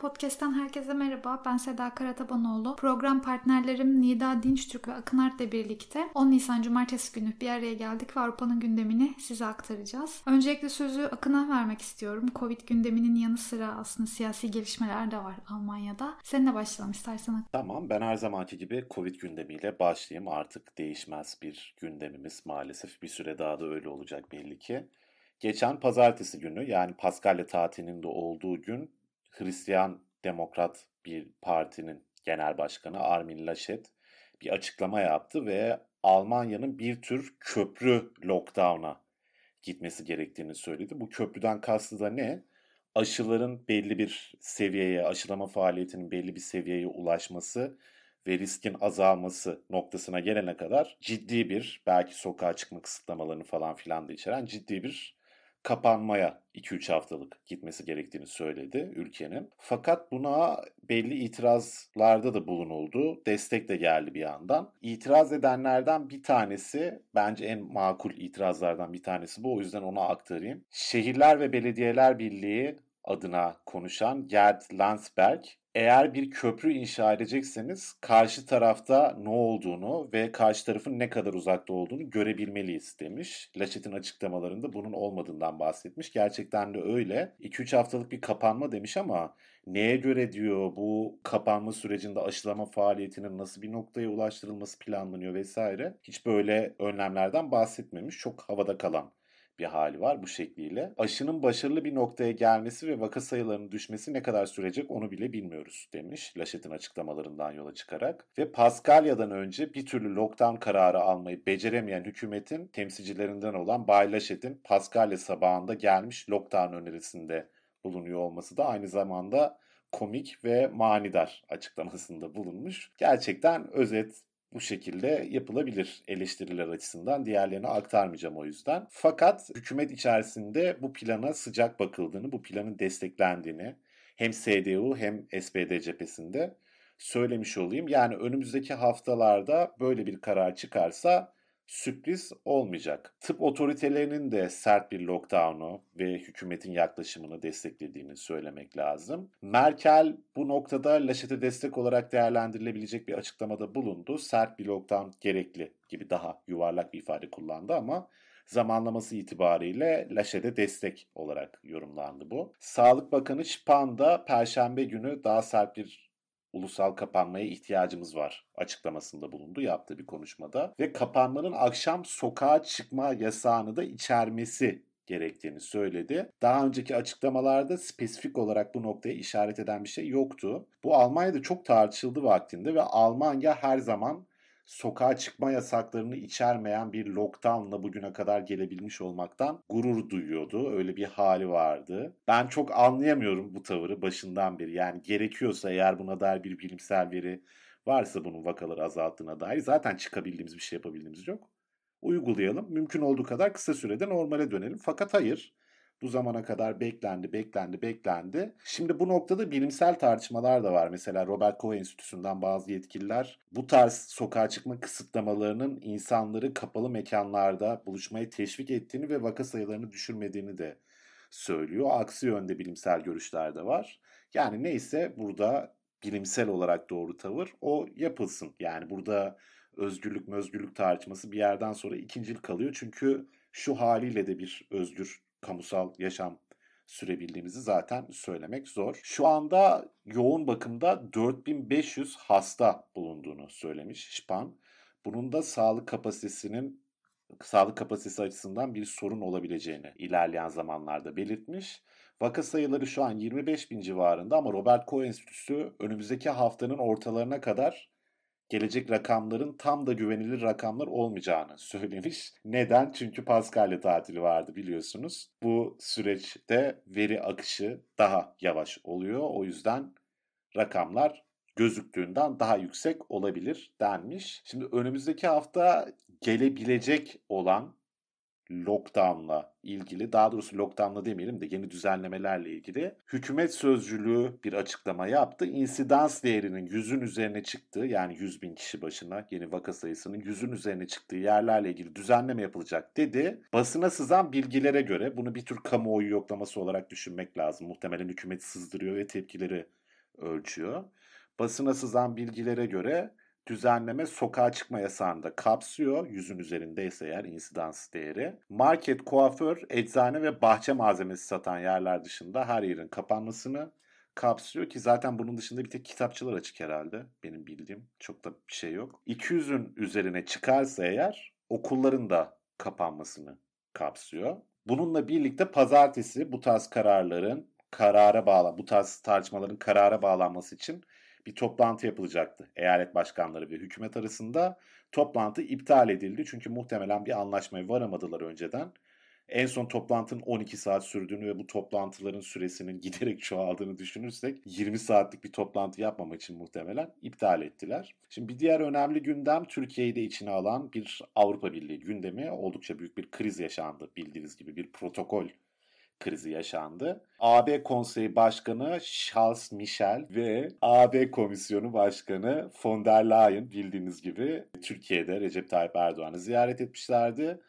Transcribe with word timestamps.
Podcast'ten 0.00 0.52
herkese 0.52 0.94
merhaba. 0.94 1.42
Ben 1.46 1.56
Seda 1.56 1.94
Karatabanoğlu. 1.94 2.76
Program 2.76 3.22
partnerlerim 3.22 4.02
Nida 4.02 4.42
Dinçtürk 4.42 4.88
ve 4.88 4.92
Akın 4.92 5.18
Art'la 5.18 5.52
birlikte 5.52 6.08
10 6.14 6.30
Nisan 6.30 6.62
Cumartesi 6.62 7.20
günü 7.20 7.40
bir 7.40 7.48
araya 7.48 7.74
geldik 7.74 8.16
ve 8.16 8.20
Avrupa'nın 8.20 8.60
gündemini 8.60 9.14
size 9.18 9.46
aktaracağız. 9.46 10.22
Öncelikle 10.26 10.68
sözü 10.68 11.02
Akın'a 11.02 11.48
vermek 11.48 11.80
istiyorum. 11.80 12.26
Covid 12.34 12.60
gündeminin 12.66 13.14
yanı 13.14 13.38
sıra 13.38 13.76
aslında 13.78 14.06
siyasi 14.06 14.50
gelişmeler 14.50 15.10
de 15.10 15.16
var 15.16 15.34
Almanya'da. 15.50 16.14
Seninle 16.22 16.54
başlayalım 16.54 16.92
istersen. 16.92 17.44
Tamam 17.52 17.88
ben 17.88 18.00
her 18.00 18.16
zamanki 18.16 18.58
gibi 18.58 18.86
Covid 18.90 19.14
gündemiyle 19.14 19.78
başlayayım. 19.78 20.28
Artık 20.28 20.78
değişmez 20.78 21.38
bir 21.42 21.74
gündemimiz 21.80 22.46
maalesef. 22.46 23.02
Bir 23.02 23.08
süre 23.08 23.38
daha 23.38 23.60
da 23.60 23.66
öyle 23.66 23.88
olacak 23.88 24.32
belli 24.32 24.58
ki. 24.58 24.88
Geçen 25.40 25.80
pazartesi 25.80 26.38
günü 26.38 26.70
yani 26.70 26.94
Paskalya 26.94 27.46
tatilinin 27.46 28.02
de 28.02 28.06
olduğu 28.06 28.62
gün 28.62 28.90
Hristiyan 29.30 30.02
Demokrat 30.24 30.86
bir 31.04 31.28
partinin 31.42 32.04
genel 32.24 32.58
başkanı 32.58 33.00
Armin 33.00 33.46
Laschet 33.46 33.86
bir 34.40 34.50
açıklama 34.50 35.00
yaptı 35.00 35.46
ve 35.46 35.80
Almanya'nın 36.02 36.78
bir 36.78 37.02
tür 37.02 37.36
köprü 37.40 38.12
lockdown'a 38.24 39.00
gitmesi 39.62 40.04
gerektiğini 40.04 40.54
söyledi. 40.54 41.00
Bu 41.00 41.08
köprüden 41.08 41.60
kastı 41.60 42.00
da 42.00 42.10
ne? 42.10 42.42
Aşıların 42.94 43.68
belli 43.68 43.98
bir 43.98 44.34
seviyeye, 44.40 45.04
aşılama 45.04 45.46
faaliyetinin 45.46 46.10
belli 46.10 46.34
bir 46.34 46.40
seviyeye 46.40 46.86
ulaşması 46.86 47.78
ve 48.26 48.38
riskin 48.38 48.76
azalması 48.80 49.64
noktasına 49.70 50.20
gelene 50.20 50.56
kadar 50.56 50.98
ciddi 51.00 51.50
bir 51.50 51.82
belki 51.86 52.14
sokağa 52.14 52.56
çıkma 52.56 52.82
kısıtlamalarını 52.82 53.44
falan 53.44 53.74
filan 53.74 54.08
da 54.08 54.12
içeren 54.12 54.46
ciddi 54.46 54.82
bir 54.82 55.19
kapanmaya 55.62 56.40
2-3 56.54 56.92
haftalık 56.92 57.46
gitmesi 57.46 57.84
gerektiğini 57.84 58.26
söyledi 58.26 58.92
ülkenin. 58.96 59.50
Fakat 59.58 60.12
buna 60.12 60.60
belli 60.88 61.14
itirazlarda 61.14 62.34
da 62.34 62.46
bulunuldu. 62.46 63.22
Destek 63.26 63.68
de 63.68 63.76
geldi 63.76 64.14
bir 64.14 64.20
yandan. 64.20 64.72
İtiraz 64.82 65.32
edenlerden 65.32 66.10
bir 66.10 66.22
tanesi, 66.22 67.02
bence 67.14 67.44
en 67.44 67.72
makul 67.72 68.10
itirazlardan 68.10 68.92
bir 68.92 69.02
tanesi 69.02 69.44
bu. 69.44 69.54
O 69.54 69.60
yüzden 69.60 69.82
ona 69.82 70.00
aktarayım. 70.00 70.64
Şehirler 70.70 71.40
ve 71.40 71.52
Belediyeler 71.52 72.18
Birliği 72.18 72.78
adına 73.04 73.56
konuşan 73.66 74.28
Gerd 74.28 74.62
Landsberg, 74.72 75.44
eğer 75.74 76.14
bir 76.14 76.30
köprü 76.30 76.72
inşa 76.72 77.12
edecekseniz 77.12 77.92
karşı 78.00 78.46
tarafta 78.46 79.16
ne 79.18 79.28
olduğunu 79.28 80.10
ve 80.12 80.32
karşı 80.32 80.66
tarafın 80.66 80.98
ne 80.98 81.10
kadar 81.10 81.34
uzakta 81.34 81.72
olduğunu 81.72 82.10
görebilmeliyiz 82.10 82.98
demiş. 83.00 83.50
Laşet'in 83.58 83.92
açıklamalarında 83.92 84.72
bunun 84.72 84.92
olmadığından 84.92 85.58
bahsetmiş. 85.58 86.12
Gerçekten 86.12 86.74
de 86.74 86.82
öyle. 86.82 87.36
2-3 87.40 87.76
haftalık 87.76 88.12
bir 88.12 88.20
kapanma 88.20 88.72
demiş 88.72 88.96
ama 88.96 89.34
neye 89.66 89.96
göre 89.96 90.32
diyor 90.32 90.76
bu 90.76 91.20
kapanma 91.22 91.72
sürecinde 91.72 92.20
aşılama 92.20 92.66
faaliyetinin 92.66 93.38
nasıl 93.38 93.62
bir 93.62 93.72
noktaya 93.72 94.08
ulaştırılması 94.08 94.78
planlanıyor 94.78 95.34
vesaire. 95.34 95.98
Hiç 96.02 96.26
böyle 96.26 96.74
önlemlerden 96.78 97.50
bahsetmemiş. 97.50 98.18
Çok 98.18 98.40
havada 98.48 98.78
kalan 98.78 99.12
bir 99.60 99.64
hali 99.64 100.00
var 100.00 100.22
bu 100.22 100.26
şekliyle. 100.26 100.92
Aşının 100.96 101.42
başarılı 101.42 101.84
bir 101.84 101.94
noktaya 101.94 102.32
gelmesi 102.32 102.88
ve 102.88 103.00
vaka 103.00 103.20
sayılarının 103.20 103.72
düşmesi 103.72 104.12
ne 104.12 104.22
kadar 104.22 104.46
sürecek 104.46 104.90
onu 104.90 105.10
bile 105.10 105.32
bilmiyoruz 105.32 105.88
demiş 105.92 106.34
Laşet'in 106.38 106.70
açıklamalarından 106.70 107.52
yola 107.52 107.74
çıkarak. 107.74 108.28
Ve 108.38 108.52
Paskalya'dan 108.52 109.30
önce 109.30 109.74
bir 109.74 109.86
türlü 109.86 110.14
lockdown 110.14 110.56
kararı 110.56 111.00
almayı 111.00 111.46
beceremeyen 111.46 112.04
hükümetin 112.04 112.66
temsilcilerinden 112.66 113.54
olan 113.54 113.88
Bay 113.88 114.12
Laşet'in 114.12 114.60
Paskalya 114.64 115.18
sabahında 115.18 115.74
gelmiş 115.74 116.30
lockdown 116.30 116.74
önerisinde 116.74 117.48
bulunuyor 117.84 118.18
olması 118.18 118.56
da 118.56 118.66
aynı 118.66 118.88
zamanda 118.88 119.58
komik 119.92 120.44
ve 120.44 120.66
manidar 120.66 121.42
açıklamasında 121.48 122.34
bulunmuş. 122.34 122.92
Gerçekten 122.98 123.72
özet 123.72 124.22
bu 124.52 124.60
şekilde 124.60 125.26
yapılabilir 125.30 126.02
eleştiriler 126.08 126.68
açısından. 126.68 127.26
Diğerlerini 127.26 127.68
aktarmayacağım 127.68 128.36
o 128.36 128.44
yüzden. 128.44 128.86
Fakat 128.90 129.50
hükümet 129.54 129.90
içerisinde 129.90 130.76
bu 130.82 130.92
plana 130.92 131.34
sıcak 131.34 131.80
bakıldığını, 131.80 132.32
bu 132.32 132.42
planın 132.42 132.78
desteklendiğini 132.78 133.76
hem 134.16 134.30
CDU 134.30 134.96
hem 134.96 135.26
SPD 135.40 135.80
cephesinde 135.80 136.54
söylemiş 136.98 137.58
olayım. 137.58 137.88
Yani 137.88 138.16
önümüzdeki 138.16 138.74
haftalarda 138.74 139.74
böyle 139.80 140.06
bir 140.06 140.20
karar 140.20 140.56
çıkarsa 140.56 141.32
sürpriz 141.70 142.32
olmayacak. 142.44 143.14
Tıp 143.20 143.42
otoritelerinin 143.42 144.32
de 144.32 144.50
sert 144.50 144.92
bir 144.92 145.00
lockdown'u 145.00 145.80
ve 145.98 146.18
hükümetin 146.18 146.72
yaklaşımını 146.72 147.42
desteklediğini 147.42 148.16
söylemek 148.16 148.76
lazım. 148.76 149.30
Merkel 149.42 150.16
bu 150.36 150.48
noktada 150.48 151.06
Laşet'e 151.06 151.42
destek 151.42 151.78
olarak 151.78 152.12
değerlendirilebilecek 152.12 153.08
bir 153.08 153.14
açıklamada 153.14 153.74
bulundu. 153.74 154.18
Sert 154.18 154.58
bir 154.58 154.66
lockdown 154.66 155.10
gerekli 155.20 155.72
gibi 155.88 156.10
daha 156.10 156.42
yuvarlak 156.46 156.92
bir 156.92 156.98
ifade 156.98 157.30
kullandı 157.30 157.74
ama 157.74 158.08
zamanlaması 158.46 159.16
itibariyle 159.16 160.08
Laşet'e 160.10 160.56
destek 160.56 161.08
olarak 161.14 161.60
yorumlandı 161.64 162.30
bu. 162.30 162.52
Sağlık 162.60 163.12
Bakanı 163.12 163.44
Spahn 163.44 163.98
da 163.98 164.24
Perşembe 164.24 164.84
günü 164.84 165.24
daha 165.24 165.42
sert 165.42 165.76
bir 165.76 166.09
ulusal 166.52 166.92
kapanmaya 166.92 167.44
ihtiyacımız 167.44 168.16
var 168.16 168.46
açıklamasında 168.54 169.32
bulundu 169.32 169.60
yaptığı 169.60 169.98
bir 169.98 170.06
konuşmada 170.06 170.74
ve 170.80 170.92
kapanmanın 170.92 171.52
akşam 171.52 172.04
sokağa 172.04 172.62
çıkma 172.62 173.12
yasağını 173.12 173.76
da 173.76 173.84
içermesi 173.84 174.82
gerektiğini 175.06 175.60
söyledi. 175.60 176.32
Daha 176.42 176.66
önceki 176.66 176.96
açıklamalarda 176.96 177.78
spesifik 177.78 178.38
olarak 178.38 178.74
bu 178.74 178.82
noktaya 178.82 179.14
işaret 179.14 179.58
eden 179.58 179.84
bir 179.84 179.88
şey 179.88 180.08
yoktu. 180.08 180.66
Bu 180.84 180.94
Almanya'da 180.94 181.42
çok 181.42 181.64
tartışıldı 181.64 182.22
vaktinde 182.22 182.74
ve 182.74 182.82
Almanya 182.82 183.54
her 183.54 183.78
zaman 183.78 184.26
sokağa 184.64 185.16
çıkma 185.16 185.50
yasaklarını 185.50 186.16
içermeyen 186.16 186.92
bir 186.92 187.06
lockdownla 187.06 187.82
bugüne 187.82 188.12
kadar 188.12 188.40
gelebilmiş 188.40 189.00
olmaktan 189.00 189.62
gurur 189.68 190.08
duyuyordu. 190.10 190.70
Öyle 190.72 190.96
bir 190.96 191.04
hali 191.04 191.48
vardı. 191.48 192.16
Ben 192.28 192.46
çok 192.46 192.78
anlayamıyorum 192.78 193.54
bu 193.54 193.62
tavırı 193.62 194.02
başından 194.02 194.58
beri. 194.58 194.72
Yani 194.72 195.02
gerekiyorsa 195.02 195.70
eğer 195.70 195.98
buna 195.98 196.20
dair 196.20 196.44
bir 196.44 196.58
bilimsel 196.58 197.10
veri 197.10 197.42
varsa 197.86 198.24
bunun 198.24 198.44
vakaları 198.44 198.84
azalttığına 198.84 199.40
dair 199.40 199.58
zaten 199.58 199.96
çıkabildiğimiz 199.96 200.54
bir 200.56 200.62
şey 200.62 200.76
yapabildiğimiz 200.76 201.28
yok. 201.28 201.50
Uygulayalım. 202.02 202.72
Mümkün 202.72 203.00
olduğu 203.00 203.22
kadar 203.22 203.52
kısa 203.54 203.74
sürede 203.74 204.08
normale 204.08 204.50
dönelim. 204.50 204.78
Fakat 204.78 205.14
hayır. 205.14 205.54
Bu 206.02 206.08
zamana 206.08 206.42
kadar 206.42 206.80
beklendi, 206.80 207.32
beklendi, 207.32 207.82
beklendi. 207.82 208.54
Şimdi 208.64 208.98
bu 209.00 209.08
noktada 209.08 209.50
bilimsel 209.50 209.98
tartışmalar 209.98 210.64
da 210.64 210.72
var. 210.72 210.88
Mesela 210.88 211.26
Robert 211.26 211.58
Koch 211.58 211.76
Enstitüsü'nden 211.76 212.42
bazı 212.42 212.72
yetkililer 212.72 213.38
bu 213.52 213.66
tarz 213.66 213.92
sokağa 213.92 214.48
çıkma 214.48 214.80
kısıtlamalarının 214.80 215.80
insanları 215.82 216.54
kapalı 216.54 216.90
mekanlarda 216.90 217.82
buluşmaya 217.86 218.30
teşvik 218.30 218.70
ettiğini 218.70 219.08
ve 219.08 219.22
vaka 219.22 219.44
sayılarını 219.44 219.90
düşürmediğini 219.90 220.58
de 220.58 220.78
söylüyor. 221.30 221.88
Aksi 221.92 222.26
yönde 222.26 222.58
bilimsel 222.58 223.00
görüşler 223.00 223.54
de 223.54 223.64
var. 223.66 224.00
Yani 224.34 224.62
neyse 224.62 225.14
burada 225.16 225.74
bilimsel 226.04 226.48
olarak 226.48 226.90
doğru 226.90 227.16
tavır 227.16 227.52
o 227.60 227.86
yapılsın. 227.96 228.54
Yani 228.60 228.90
burada 228.90 229.38
özgürlük 229.76 230.28
özgürlük 230.28 230.76
tartışması 230.76 231.32
bir 231.32 231.38
yerden 231.38 231.72
sonra 231.72 231.96
ikincil 231.96 232.36
kalıyor. 232.36 232.70
Çünkü 232.74 233.26
şu 233.52 233.74
haliyle 233.74 234.26
de 234.26 234.38
bir 234.38 234.68
özgür 234.70 235.22
kamusal 235.40 235.94
yaşam 235.98 236.38
sürebildiğimizi 236.86 237.60
zaten 237.60 238.06
söylemek 238.12 238.68
zor. 238.68 239.00
Şu 239.02 239.26
anda 239.26 239.92
yoğun 240.04 240.46
bakımda 240.46 241.12
4500 241.12 242.16
hasta 242.16 242.88
bulunduğunu 242.94 243.50
söylemiş 243.50 244.10
Şpan. 244.10 244.56
Bunun 245.04 245.32
da 245.32 245.42
sağlık 245.42 245.88
kapasitesinin 245.88 246.84
sağlık 247.42 247.76
kapasitesi 247.76 248.22
açısından 248.22 248.74
bir 248.74 248.84
sorun 248.84 249.20
olabileceğini 249.20 249.92
ilerleyen 249.96 250.48
zamanlarda 250.48 251.16
belirtmiş. 251.16 251.82
Vaka 252.20 252.42
sayıları 252.42 252.86
şu 252.86 253.04
an 253.04 253.18
25 253.18 253.70
bin 253.70 253.80
civarında 253.80 254.36
ama 254.36 254.52
Robert 254.52 254.86
Koch 254.86 255.06
Enstitüsü 255.06 255.72
önümüzdeki 255.78 256.30
haftanın 256.30 256.78
ortalarına 256.78 257.40
kadar 257.40 257.89
gelecek 258.50 258.90
rakamların 258.90 259.56
tam 259.56 259.86
da 259.86 259.92
güvenilir 259.92 260.42
rakamlar 260.42 260.86
olmayacağını 260.86 261.54
söylemiş. 261.58 262.32
Neden? 262.44 262.92
Çünkü 262.92 263.24
Paskalya 263.24 263.80
tatili 263.80 264.22
vardı 264.22 264.56
biliyorsunuz. 264.56 265.30
Bu 265.42 265.76
süreçte 265.80 266.82
veri 266.86 267.22
akışı 267.22 267.80
daha 267.98 268.36
yavaş 268.40 268.78
oluyor. 268.84 269.20
O 269.22 269.44
yüzden 269.44 269.94
rakamlar 270.56 271.24
gözüktüğünden 271.56 272.40
daha 272.40 272.56
yüksek 272.56 273.10
olabilir 273.10 273.72
denmiş. 273.80 274.42
Şimdi 274.44 274.64
önümüzdeki 274.72 275.26
hafta 275.26 275.88
gelebilecek 276.20 277.20
olan 277.28 277.74
lockdown'la 278.50 279.52
ilgili, 279.62 280.12
daha 280.12 280.32
doğrusu 280.32 280.58
lockdown'la 280.58 281.04
demeyelim 281.04 281.40
de 281.40 281.46
yeni 281.50 281.70
düzenlemelerle 281.70 282.50
ilgili 282.50 282.94
hükümet 283.12 283.54
sözcülüğü 283.54 284.32
bir 284.44 284.52
açıklama 284.52 285.06
yaptı. 285.06 285.46
İnsidans 285.46 286.22
değerinin 286.22 286.66
yüzün 286.66 287.00
üzerine 287.00 287.42
çıktığı 287.42 287.80
yani 287.80 288.16
100 288.18 288.42
bin 288.42 288.54
kişi 288.54 288.82
başına 288.82 289.26
yeni 289.30 289.52
vaka 289.52 289.72
sayısının 289.72 290.20
yüzün 290.20 290.52
üzerine 290.52 290.86
çıktığı 290.86 291.16
yerlerle 291.16 291.70
ilgili 291.70 291.94
düzenleme 291.94 292.42
yapılacak 292.42 292.96
dedi. 292.96 293.40
Basına 293.52 293.90
sızan 293.90 294.32
bilgilere 294.32 294.82
göre 294.82 295.16
bunu 295.16 295.34
bir 295.34 295.44
tür 295.44 295.56
kamuoyu 295.56 296.10
yoklaması 296.10 296.60
olarak 296.60 296.90
düşünmek 296.90 297.38
lazım. 297.38 297.68
Muhtemelen 297.68 298.08
hükümet 298.08 298.42
sızdırıyor 298.42 298.96
ve 298.96 299.06
tepkileri 299.06 299.66
ölçüyor. 300.18 300.84
Basına 301.38 301.74
sızan 301.74 302.16
bilgilere 302.16 302.66
göre 302.66 303.10
düzenleme 303.50 304.06
sokağa 304.06 304.52
çıkma 304.52 304.80
yasağını 304.80 305.22
da 305.22 305.36
kapsıyor. 305.36 306.06
Yüzün 306.06 306.38
üzerindeyse 306.38 307.06
eğer 307.06 307.24
insidans 307.24 307.92
değeri. 307.92 308.36
Market, 308.48 309.04
kuaför, 309.04 309.62
eczane 309.70 310.22
ve 310.22 310.42
bahçe 310.42 310.72
malzemesi 310.72 311.26
satan 311.26 311.58
yerler 311.58 312.04
dışında 312.04 312.48
her 312.48 312.62
yerin 312.62 312.88
kapanmasını 312.88 313.72
kapsıyor 314.14 314.70
ki 314.70 314.80
zaten 314.80 315.18
bunun 315.18 315.36
dışında 315.38 315.64
bir 315.64 315.70
tek 315.70 315.84
kitapçılar 315.84 316.32
açık 316.32 316.60
herhalde 316.60 317.06
benim 317.22 317.46
bildiğim. 317.46 317.88
Çok 317.98 318.24
da 318.24 318.30
bir 318.30 318.52
şey 318.52 318.72
yok. 318.72 319.02
200'ün 319.06 319.72
üzerine 319.76 320.24
çıkarsa 320.24 320.86
eğer 320.86 321.34
okulların 321.48 322.10
da 322.10 322.38
kapanmasını 322.58 323.38
kapsıyor. 323.72 324.36
Bununla 324.66 325.08
birlikte 325.08 325.50
pazartesi 325.50 326.32
bu 326.32 326.40
tarz 326.40 326.70
kararların 326.70 327.50
karara 327.70 328.26
bağlan, 328.26 328.58
bu 328.58 328.64
tarz 328.64 328.96
tartışmaların 328.96 329.56
karara 329.56 330.02
bağlanması 330.02 330.54
için 330.54 330.84
bir 331.26 331.34
toplantı 331.34 331.86
yapılacaktı. 331.86 332.50
Eyalet 332.56 332.94
başkanları 332.94 333.50
ve 333.50 333.54
hükümet 333.54 333.96
arasında 333.96 334.58
toplantı 334.92 335.42
iptal 335.42 335.88
edildi. 335.88 336.24
Çünkü 336.26 336.50
muhtemelen 336.50 337.06
bir 337.06 337.20
anlaşmaya 337.20 337.68
varamadılar 337.68 338.20
önceden. 338.20 338.72
En 339.30 339.46
son 339.46 339.66
toplantının 339.66 340.20
12 340.20 340.56
saat 340.56 340.84
sürdüğünü 340.84 341.26
ve 341.26 341.38
bu 341.38 341.46
toplantıların 341.46 342.20
süresinin 342.20 342.80
giderek 342.80 343.22
çoğaldığını 343.22 343.78
düşünürsek 343.78 344.38
20 344.44 344.78
saatlik 344.78 345.24
bir 345.24 345.32
toplantı 345.32 345.80
yapmamak 345.80 346.22
için 346.22 346.38
muhtemelen 346.38 346.90
iptal 347.02 347.42
ettiler. 347.42 347.94
Şimdi 348.08 348.28
bir 348.28 348.38
diğer 348.38 348.60
önemli 348.60 349.02
gündem 349.02 349.44
Türkiye'yi 349.44 349.96
de 349.96 350.02
içine 350.02 350.30
alan 350.30 350.72
bir 350.72 351.02
Avrupa 351.14 351.52
Birliği 351.52 351.80
gündemi. 351.80 352.30
Oldukça 352.30 352.78
büyük 352.78 352.96
bir 352.96 353.10
kriz 353.10 353.40
yaşandı 353.40 353.90
bildiğiniz 353.96 354.36
gibi 354.36 354.56
bir 354.56 354.72
protokol 354.72 355.28
krizi 356.00 356.30
yaşandı. 356.30 357.04
AB 357.18 357.62
Konseyi 357.62 358.16
Başkanı 358.16 358.78
Charles 358.82 359.52
Michel 359.52 360.06
ve 360.10 360.48
AB 360.62 361.10
Komisyonu 361.10 361.72
Başkanı 361.72 362.50
von 362.64 362.84
der 362.84 363.04
Leyen 363.04 363.50
bildiğiniz 363.50 364.02
gibi 364.02 364.44
Türkiye'de 364.62 365.20
Recep 365.20 365.50
Tayyip 365.50 365.76
Erdoğan'ı 365.76 366.18
ziyaret 366.18 366.60
etmişlerdi. 366.60 367.40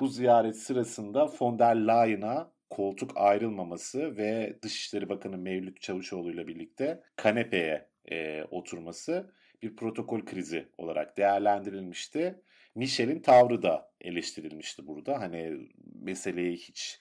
Bu 0.00 0.08
ziyaret 0.08 0.56
sırasında 0.56 1.30
von 1.40 1.58
der 1.58 1.76
Leyen'a 1.76 2.52
koltuk 2.70 3.10
ayrılmaması 3.16 4.16
ve 4.16 4.58
Dışişleri 4.62 5.08
Bakanı 5.08 5.38
Mevlüt 5.38 5.80
Çavuşoğlu 5.80 6.30
ile 6.30 6.46
birlikte 6.46 7.02
kanepeye 7.16 7.88
e, 8.10 8.44
oturması 8.50 9.32
bir 9.62 9.76
protokol 9.76 10.24
krizi 10.24 10.68
olarak 10.78 11.16
değerlendirilmişti. 11.16 12.42
Michel'in 12.74 13.20
tavrı 13.20 13.62
da 13.62 13.90
eleştirilmişti 14.00 14.86
burada. 14.86 15.20
Hani 15.20 15.68
meseleyi 16.00 16.56
hiç 16.56 17.00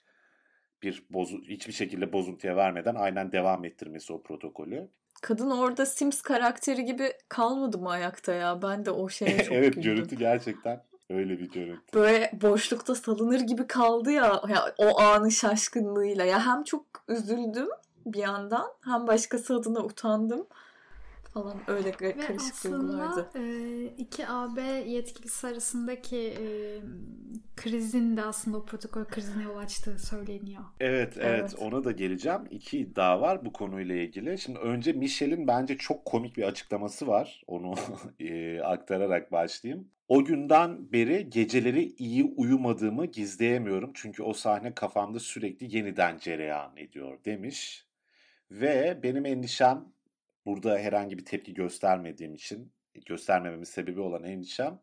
bir 0.83 1.05
bozu 1.09 1.41
hiçbir 1.43 1.73
şekilde 1.73 2.13
bozuntuya 2.13 2.55
vermeden 2.55 2.95
aynen 2.95 3.31
devam 3.31 3.65
ettirmesi 3.65 4.13
o 4.13 4.21
protokolü. 4.21 4.87
Kadın 5.21 5.49
orada 5.51 5.85
Sims 5.85 6.21
karakteri 6.21 6.85
gibi 6.85 7.13
kalmadı 7.29 7.77
mı 7.77 7.89
ayakta 7.89 8.33
ya? 8.33 8.61
Ben 8.61 8.85
de 8.85 8.91
o 8.91 9.09
şeye 9.09 9.37
çok 9.43 9.51
Evet 9.53 9.73
güldüm. 9.75 9.81
görüntü 9.81 10.15
gerçekten 10.15 10.83
öyle 11.09 11.39
bir 11.39 11.51
görüntü. 11.51 11.81
Böyle 11.93 12.31
boşlukta 12.41 12.95
salınır 12.95 13.39
gibi 13.39 13.67
kaldı 13.67 14.11
ya, 14.11 14.41
ya 14.49 14.73
o 14.77 14.99
anın 15.01 15.29
şaşkınlığıyla. 15.29 16.25
Ya 16.25 16.45
hem 16.45 16.63
çok 16.63 16.85
üzüldüm 17.07 17.67
bir 18.05 18.19
yandan 18.19 18.67
hem 18.85 19.07
başkası 19.07 19.55
adına 19.55 19.79
utandım 19.83 20.47
falan 21.43 21.57
öyle 21.67 21.91
Ve 22.01 22.17
karışık 22.17 22.39
aslında 22.39 22.81
duygulardı. 22.81 23.29
e, 23.35 23.85
iki 23.97 24.27
AB 24.27 24.61
yetkilisi 24.61 25.47
arasındaki 25.47 26.17
e, 26.17 26.45
krizin 27.55 28.17
de 28.17 28.23
aslında 28.23 28.57
o 28.57 28.65
protokol 28.65 29.05
krizine 29.05 29.43
yol 29.43 29.57
açtığı 29.57 29.99
söyleniyor. 29.99 30.63
Evet, 30.79 31.13
evet 31.17 31.39
Evet. 31.39 31.55
ona 31.59 31.83
da 31.83 31.91
geleceğim. 31.91 32.41
İki 32.51 32.79
iddia 32.79 33.21
var 33.21 33.45
bu 33.45 33.53
konuyla 33.53 33.95
ilgili. 33.95 34.37
Şimdi 34.39 34.59
önce 34.59 34.93
Michel'in 34.93 35.47
bence 35.47 35.77
çok 35.77 36.05
komik 36.05 36.37
bir 36.37 36.43
açıklaması 36.43 37.07
var. 37.07 37.43
Onu 37.47 37.73
e, 38.19 38.59
aktararak 38.61 39.31
başlayayım. 39.31 39.87
O 40.07 40.25
günden 40.25 40.91
beri 40.91 41.29
geceleri 41.29 41.83
iyi 41.97 42.23
uyumadığımı 42.23 43.05
gizleyemiyorum. 43.05 43.91
Çünkü 43.93 44.23
o 44.23 44.33
sahne 44.33 44.73
kafamda 44.73 45.19
sürekli 45.19 45.77
yeniden 45.77 46.17
cereyan 46.17 46.77
ediyor 46.77 47.17
demiş. 47.25 47.87
Ve 48.51 48.99
benim 49.03 49.25
endişem 49.25 49.85
burada 50.47 50.77
herhangi 50.77 51.17
bir 51.17 51.25
tepki 51.25 51.53
göstermediğim 51.53 52.33
için 52.33 52.73
göstermememin 53.05 53.63
sebebi 53.63 53.99
olan 53.99 54.23
endişem 54.23 54.79